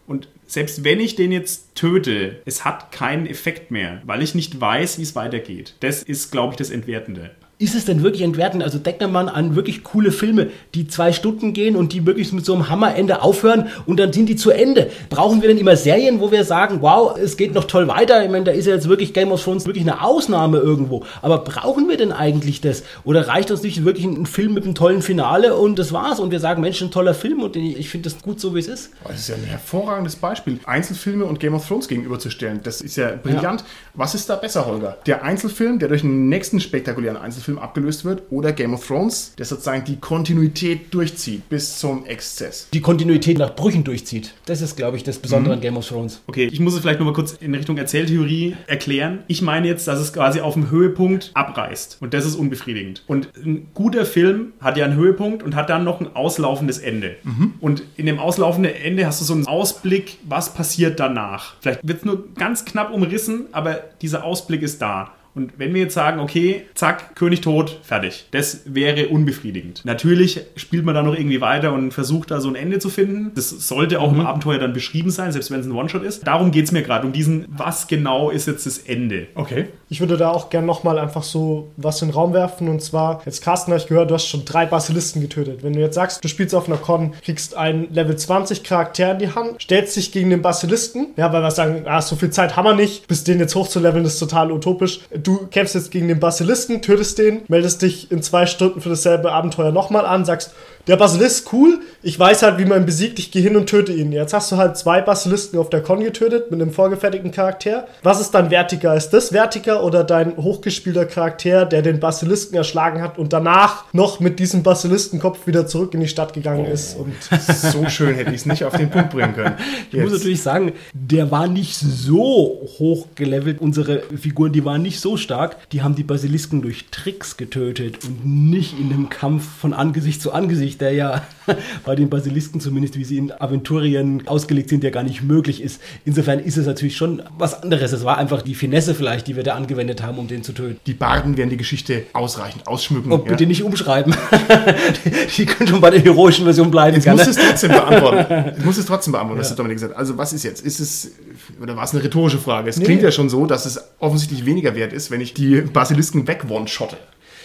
Und 0.06 0.28
selbst 0.46 0.84
wenn 0.84 1.00
ich 1.00 1.16
den 1.16 1.32
jetzt 1.32 1.74
töte, 1.74 2.42
es 2.46 2.64
hat 2.64 2.92
keinen 2.92 3.26
Effekt 3.26 3.72
mehr, 3.72 4.04
weil 4.06 4.22
ich 4.22 4.36
nicht 4.36 4.62
weiß, 4.62 5.00
wie 5.00 5.04
es 5.04 5.16
weitergeht. 5.16 5.74
Das 5.80 6.04
ist, 6.04 6.32
glaube 6.32 6.54
ich, 6.54 6.58
das 6.58 6.70
Entwertende. 6.70 7.32
Ist 7.60 7.76
es 7.76 7.86
denn 7.86 8.02
wirklich 8.04 8.24
entwertend? 8.24 8.64
Also 8.64 8.80
denkt 8.80 9.08
man 9.10 9.30
an 9.30 9.56
wirklich 9.56 9.84
coole 9.84 10.12
Filme, 10.12 10.48
die 10.74 10.88
zwei 10.88 11.14
Stunden 11.14 11.54
gehen 11.54 11.76
und 11.76 11.94
die 11.94 12.06
wirklich 12.06 12.34
mit 12.34 12.44
so 12.44 12.54
einem 12.56 12.68
Hammerende 12.68 13.22
aufhören 13.22 13.68
und 13.86 14.00
dann 14.00 14.12
sind 14.12 14.28
die 14.28 14.36
zu 14.36 14.50
Ende. 14.50 14.90
Brauchen 15.10 15.42
wir 15.42 15.50
denn 15.50 15.60
immer 15.60 15.76
Serien, 15.76 16.20
wo 16.20 16.32
wir 16.32 16.46
sagen, 16.46 16.80
wow, 16.82 17.16
es 17.18 17.38
geht 17.38 17.54
noch 17.54 17.66
toll 17.66 17.88
weiter? 17.88 18.24
Ich 18.24 18.32
meine, 18.32 18.46
da 18.46 18.52
ist 18.52 18.66
ja 18.66 18.74
jetzt 18.74 18.90
wirklich 18.90 19.14
Game 19.14 19.32
of 19.32 19.44
Thrones 19.44 19.66
wirklich 19.68 19.84
eine 19.84 20.04
Ausnahme 20.04 20.58
irgendwo. 20.58 21.04
Aber 21.22 21.38
brauchen 21.38 21.88
wir 21.88 21.96
denn 21.96 22.12
eigentlich 22.12 22.60
das? 22.60 22.84
Oder 23.04 23.28
reicht 23.28 23.52
uns 23.52 23.62
nicht 23.62 23.86
wirklich 23.86 24.06
ein 24.06 24.26
Film 24.26 24.56
mit 24.56 24.64
einem 24.64 24.74
tollen 24.74 25.04
Finale 25.04 25.56
und 25.56 25.78
das 25.78 25.94
war's? 25.94 26.20
Und 26.20 26.32
wir 26.32 26.40
sagen, 26.40 26.60
Mensch, 26.60 26.82
ein 26.82 26.92
toller 26.92 27.14
Film 27.14 27.44
und 27.44 27.56
ich 27.56 27.88
finde 27.88 28.10
das 28.10 28.20
gut 28.22 28.40
so, 28.40 28.56
wie 28.56 28.60
es 28.60 28.68
ist. 28.68 28.90
Das 29.08 29.20
ist 29.20 29.30
ja 29.30 29.36
ein 29.36 29.44
hervorragendes 29.44 30.16
Beispiel, 30.16 30.60
Einzelfilme 30.66 31.24
und 31.24 31.40
Game 31.40 31.54
of 31.54 31.68
Thrones 31.68 31.88
gegenüberzustellen. 31.88 32.62
Das 32.64 32.82
ist 32.82 32.98
ja 32.98 33.12
brillant. 33.12 33.64
Was 33.94 34.16
ist 34.16 34.28
da 34.30 34.36
besser, 34.38 34.66
Holger? 34.66 34.98
Der 35.06 35.24
Einzelfilm, 35.24 35.78
der 35.78 35.88
durch 35.88 36.02
den 36.02 36.30
nächsten 36.30 36.60
spektakulären 36.60 37.16
Einzelfilm 37.16 37.43
abgelöst 37.60 38.06
wird, 38.06 38.24
oder 38.30 38.52
Game 38.52 38.74
of 38.74 38.86
Thrones, 38.86 39.34
der 39.38 39.46
sozusagen 39.46 39.84
die 39.86 39.98
Kontinuität 39.98 40.94
durchzieht 40.94 41.50
bis 41.50 41.78
zum 41.80 42.06
Exzess? 42.06 42.68
Die 42.74 42.82
Kontinuität 42.82 43.38
nach 43.38 43.56
Brüchen 43.56 43.84
durchzieht. 43.84 44.34
Das 44.46 44.62
ist, 44.62 44.76
glaube 44.76 44.98
ich, 44.98 45.04
das 45.04 45.20
Besondere 45.20 45.54
an 45.54 45.62
Game 45.62 45.78
of 45.78 45.88
Thrones. 45.88 46.22
Okay, 46.28 46.50
ich 46.52 46.60
muss 46.60 46.74
es 46.74 46.82
vielleicht 46.82 47.00
nochmal 47.00 47.14
kurz 47.14 47.34
in 47.34 47.54
Richtung 47.54 47.78
Erzähltheorie 47.78 48.56
erklären. 48.68 49.20
Ich 49.28 49.42
meine 49.42 49.68
jetzt, 49.68 49.88
dass 49.88 50.00
es 50.00 50.14
quasi 50.14 50.42
auf 50.42 50.54
dem 50.54 50.70
Höhepunkt 50.70 51.32
abreißt. 51.34 51.98
Und 52.00 52.14
das 52.14 52.26
ist 52.26 52.36
unbefriedigend. 52.36 53.04
Und 53.08 53.30
ein 53.38 53.68
guter 53.74 54.06
Film 54.06 54.54
hat 54.60 54.78
ja 54.78 54.86
einen 54.86 54.96
Höhepunkt 54.96 55.44
und 55.44 55.56
hat 55.56 55.70
dann 55.70 55.84
noch 55.84 56.02
ein 56.02 56.16
auslaufendes 56.16 56.80
Ende. 56.80 57.16
Und 57.60 57.84
in 57.96 58.06
dem 58.06 58.20
auslaufenden 58.20 58.74
Ende 58.74 59.06
hast 59.06 59.22
du 59.22 59.26
so 59.26 59.34
einen 59.34 59.48
Ausblick, 59.48 60.18
was 60.28 60.54
passiert 60.54 61.00
danach. 61.00 61.56
Vielleicht 61.62 61.88
wird 61.88 62.00
es 62.00 62.06
nur 62.06 62.34
ganz 62.36 62.66
knapp 62.66 62.94
umrissen, 62.94 63.48
aber 63.52 63.82
dieser 64.02 64.24
Ausblick 64.24 64.62
ist 64.62 64.82
da. 64.82 65.14
Und 65.36 65.54
wenn 65.58 65.74
wir 65.74 65.82
jetzt 65.82 65.94
sagen, 65.94 66.20
okay, 66.20 66.66
zack, 66.76 67.16
König 67.16 67.42
tot, 67.42 67.80
fertig. 67.84 68.28
Das 68.32 68.62
wäre 68.66 69.08
unbefriedigend. 69.08 69.84
Natürlich 69.84 70.42
spielt 70.56 70.86
man 70.86 70.94
da 70.94 71.02
noch 71.02 71.16
irgendwie 71.16 71.42
weiter 71.42 71.74
und 71.74 71.92
versucht 71.92 72.32
da 72.32 72.40
so 72.40 72.50
ein 72.50 72.56
Ende 72.56 72.80
zu 72.80 72.90
finden. 72.90 73.32
Das 73.34 73.50
sollte 73.50 74.00
auch 74.00 74.12
im 74.12 74.22
Abenteuer 74.22 74.60
dann 74.60 74.74
beschrieben 74.74 75.10
sein, 75.10 75.32
selbst 75.32 75.50
wenn 75.50 75.60
es 75.60 75.66
ein 75.66 75.72
One-Shot 75.72 76.04
ist. 76.04 76.28
Darum 76.28 76.52
geht 76.52 76.66
es 76.66 76.72
mir 76.72 76.84
gerade, 76.84 77.08
um 77.08 77.14
diesen, 77.14 77.46
was 77.50 77.88
genau 77.88 78.30
ist 78.30 78.48
jetzt 78.48 78.66
das 78.66 78.78
Ende. 78.78 79.28
Okay. 79.36 79.68
Ich 79.94 80.00
würde 80.00 80.18
da 80.18 80.32
auch 80.32 80.50
gern 80.50 80.66
nochmal 80.66 80.98
einfach 80.98 81.22
so 81.22 81.68
was 81.78 82.02
in 82.02 82.08
den 82.08 82.16
Raum 82.16 82.34
werfen. 82.34 82.68
Und 82.68 82.82
zwar, 82.82 83.22
jetzt 83.26 83.44
Carsten, 83.44 83.72
habe 83.72 83.80
ich 83.80 83.88
gehört, 83.88 84.10
du 84.10 84.16
hast 84.16 84.26
schon 84.26 84.44
drei 84.44 84.66
Basilisten 84.66 85.22
getötet. 85.22 85.62
Wenn 85.62 85.74
du 85.74 85.82
jetzt 85.82 85.94
sagst, 85.94 86.24
du 86.24 86.28
spielst 86.28 86.56
auf 86.56 86.68
einer 86.68 86.78
Con, 86.78 87.14
kriegst 87.24 87.56
einen 87.56 87.94
Level 87.94 88.16
20 88.16 88.64
Charakter 88.64 89.12
in 89.12 89.20
die 89.20 89.36
Hand, 89.36 89.62
stellst 89.62 89.96
dich 89.96 90.12
gegen 90.12 90.32
den 90.32 90.42
Basilisten, 90.42 91.10
ja, 91.16 91.32
weil 91.32 91.44
wir 91.44 91.52
sagen, 91.52 91.84
ah, 91.86 92.02
so 92.02 92.16
viel 92.16 92.32
Zeit 92.32 92.56
haben 92.56 92.66
wir 92.66 92.74
nicht, 92.74 93.08
bis 93.08 93.24
den 93.24 93.38
jetzt 93.38 93.54
hochzuleveln, 93.54 94.04
ist 94.04 94.18
total 94.18 94.52
utopisch. 94.52 95.02
Du 95.16 95.46
kämpfst 95.46 95.76
jetzt 95.76 95.92
gegen 95.92 96.08
den 96.08 96.20
Basilisten, 96.20 96.82
tötest 96.82 97.20
den, 97.20 97.42
meldest 97.48 97.84
dich 97.84 98.12
in 98.12 98.24
zwei 98.24 98.48
Stunden 98.48 98.82
für 98.82 98.90
dasselbe 98.90 99.32
Abenteuer 99.32 99.72
nochmal 99.72 100.08
an, 100.08 100.26
sagst, 100.26 100.56
der 100.88 100.98
Basilisk, 100.98 101.54
cool, 101.54 101.80
ich 102.02 102.20
weiß 102.20 102.44
halt, 102.44 102.58
wie 102.58 102.66
man 102.66 102.82
ihn 102.82 102.86
besiegt, 102.86 103.18
ich 103.18 103.32
gehe 103.32 103.42
hin 103.42 103.56
und 103.56 103.68
töte 103.68 103.94
ihn. 103.94 104.12
Jetzt 104.12 104.34
hast 104.34 104.52
du 104.52 104.58
halt 104.58 104.76
zwei 104.76 105.02
Basilisten 105.02 105.58
auf 105.58 105.70
der 105.70 105.82
Con 105.82 106.02
getötet 106.02 106.52
mit 106.52 106.62
einem 106.62 106.74
vorgefertigten 106.74 107.32
Charakter. 107.32 107.88
Was 108.04 108.20
ist 108.20 108.32
dann 108.32 108.52
wertiger? 108.52 108.94
Ist 108.94 109.12
das 109.12 109.32
wertiger 109.32 109.84
oder 109.84 110.04
dein 110.04 110.36
hochgespielter 110.36 111.06
Charakter, 111.06 111.66
der 111.66 111.82
den 111.82 112.02
Basilisken 112.02 112.58
erschlagen 112.58 113.02
hat 113.02 113.18
und 113.18 113.32
danach 113.32 113.86
noch 113.94 114.20
mit 114.20 114.40
diesem 114.40 114.64
Basilistenkopf 114.64 115.48
wieder 115.48 115.66
zurück 115.68 115.94
in 115.94 116.02
die 116.02 116.10
Stadt 116.10 116.34
gegangen 116.34 116.66
ist? 116.66 116.98
Und 116.98 117.14
So 117.72 117.88
schön 117.88 118.16
hätte 118.16 118.32
ich 118.32 118.42
es 118.42 118.46
nicht 118.46 118.66
auf 118.66 118.76
den 118.76 118.90
Punkt 118.90 119.12
bringen 119.12 119.34
können. 119.34 119.56
Ich 119.92 120.00
muss 120.00 120.12
natürlich 120.12 120.42
sagen, 120.42 120.74
der 120.94 121.32
war 121.32 121.48
nicht 121.48 121.78
so 121.78 122.68
hoch 122.80 123.08
gelevelt. 123.16 123.62
Unsere 123.62 124.04
Figuren, 124.20 124.52
die 124.52 124.66
waren 124.66 124.82
nicht 124.82 125.00
so 125.00 125.16
stark. 125.16 125.70
Die 125.72 125.82
haben 125.82 125.96
die 125.96 126.04
Basilisken 126.04 126.62
durch 126.62 126.86
Tricks 126.92 127.38
getötet 127.38 128.04
und 128.04 128.26
nicht 128.26 128.78
in 128.78 128.92
einem 128.92 129.10
Kampf 129.10 129.48
von 129.60 129.74
Angesicht 129.74 130.22
zu 130.22 130.34
Angesicht, 130.34 130.73
der 130.78 130.94
ja 130.94 131.24
bei 131.86 131.96
den 131.96 132.10
Basilisken 132.10 132.60
zumindest, 132.60 132.98
wie 132.98 133.04
sie 133.04 133.18
in 133.18 133.32
Aventurien 133.32 134.28
ausgelegt 134.28 134.70
sind, 134.70 134.84
ja 134.84 134.90
gar 134.90 135.04
nicht 135.04 135.24
möglich 135.24 135.62
ist. 135.62 135.82
Insofern 136.06 136.40
ist 136.40 136.58
es 136.58 136.66
natürlich 136.66 136.98
schon 136.98 137.22
was 137.38 137.64
anderes. 137.64 137.92
Es 137.92 138.04
war 138.04 138.18
einfach 138.18 138.42
die 138.42 138.56
Finesse 138.56 138.96
vielleicht, 138.96 139.28
die 139.28 139.36
wir 139.36 139.44
da 139.44 139.56
angewendet 139.56 140.02
haben, 140.02 140.18
um 140.18 140.28
den 140.28 140.44
zu 140.44 140.54
töten. 140.54 140.80
Die 140.86 140.94
Barden 140.94 141.38
werden 141.38 141.50
die 141.50 141.58
Geschichte 141.58 142.04
ausreichend 142.14 142.68
ausschmücken. 142.68 143.12
Und 143.12 143.26
bitte 143.26 143.46
nicht 143.46 143.64
umschreiben. 143.64 144.16
die 145.38 145.46
können 145.46 145.70
schon 145.70 145.82
bei 145.82 145.90
der 145.90 146.02
heroischen 146.02 146.46
Version 146.46 146.72
bleiben. 146.72 146.98
Ich 146.98 147.04
gerne. 147.04 147.20
muss 147.20 147.28
es 147.28 147.38
trotzdem 147.38 147.72
beantworten. 147.72 148.54
Ich 148.58 148.66
muss 148.66 148.78
es 148.78 148.86
trotzdem 148.86 149.14
beantworten, 149.14 149.40
was 149.40 149.48
der 149.50 149.58
Dominik 149.58 149.78
gesagt 149.78 149.94
hat. 149.94 150.00
Also 150.00 150.18
was 150.18 150.34
ist 150.34 150.44
jetzt? 150.44 150.66
Ist 150.66 150.80
es, 150.80 151.12
oder 151.62 151.76
war 151.76 151.84
es 151.84 151.94
eine 151.94 152.04
rhetorische 152.04 152.38
Frage? 152.38 152.70
Es 152.70 152.80
klingt 152.80 153.02
ja 153.02 153.12
schon 153.12 153.30
so, 153.30 153.46
dass 153.46 153.66
es 153.66 153.80
offensichtlich 154.00 154.46
weniger 154.46 154.76
wert 154.76 154.94
ist, 154.94 155.12
wenn 155.12 155.22
ich 155.22 155.34
die 155.34 155.62
Basilisken 155.62 156.28
weg 156.28 156.46
one-shotte. 156.50 156.98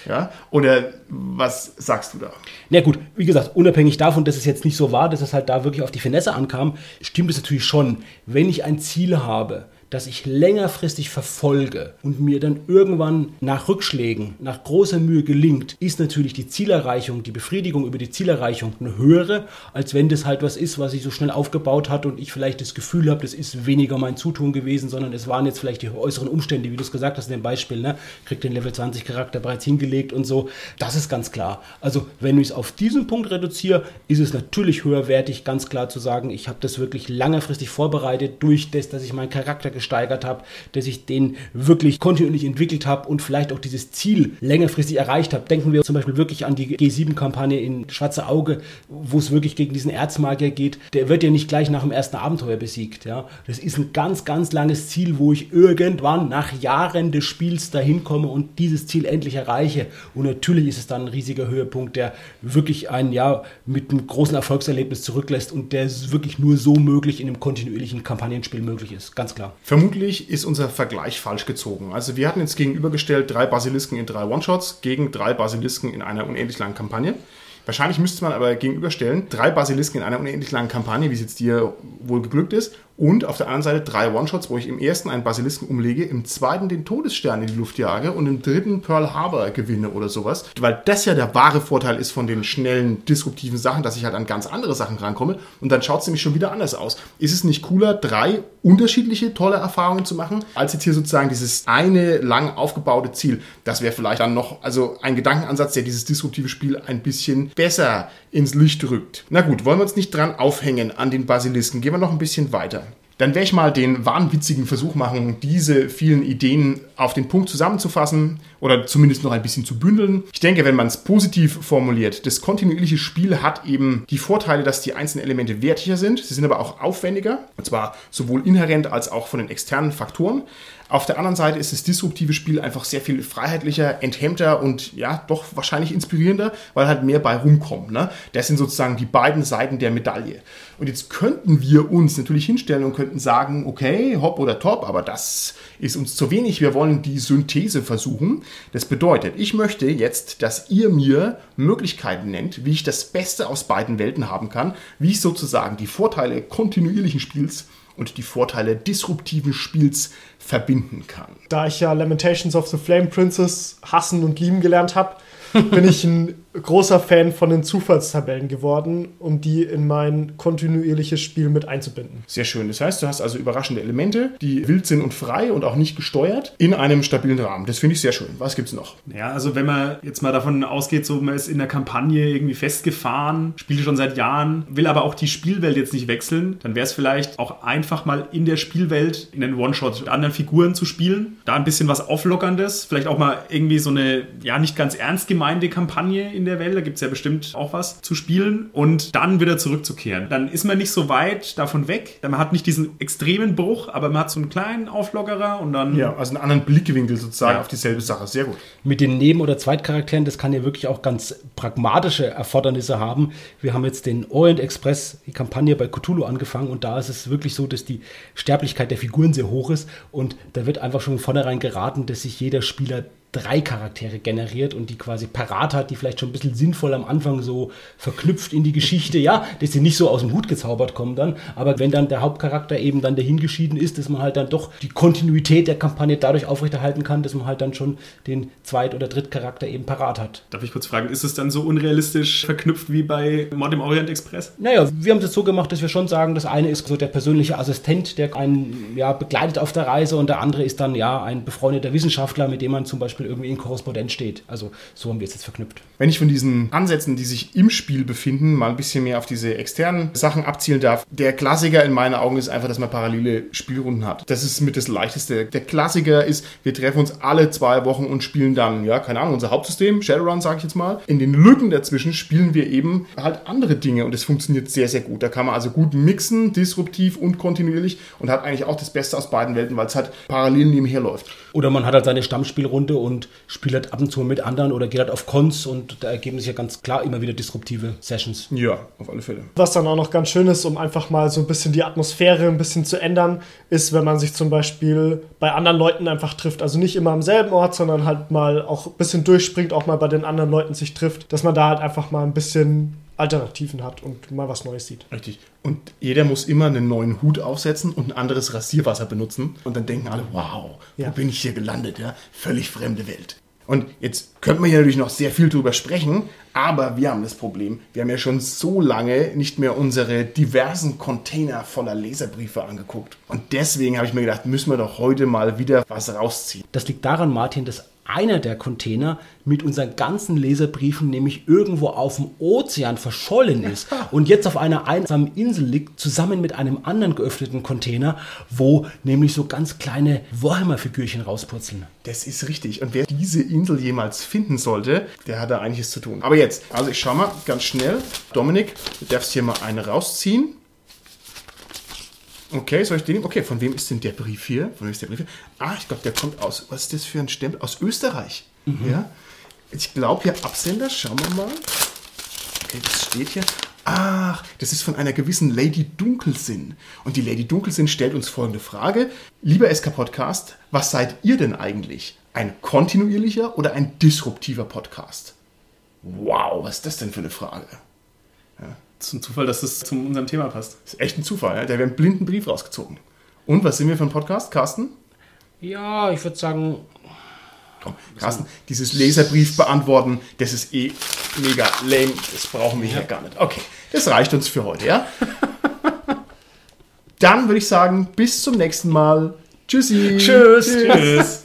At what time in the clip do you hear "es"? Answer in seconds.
4.36-4.44, 5.20-5.32, 7.30-7.36, 25.12-25.26, 26.82-26.92, 32.48-32.52, 34.18-34.32, 49.18-49.30, 60.78-60.86, 81.14-81.20, 96.00-96.08, 97.32-97.44, 120.86-120.98, 178.68-178.74, 186.84-186.92, 196.96-197.00, 217.08-217.30, 241.24-241.34, 245.22-245.32, 255.26-255.34, 274.14-274.22, 279.86-279.96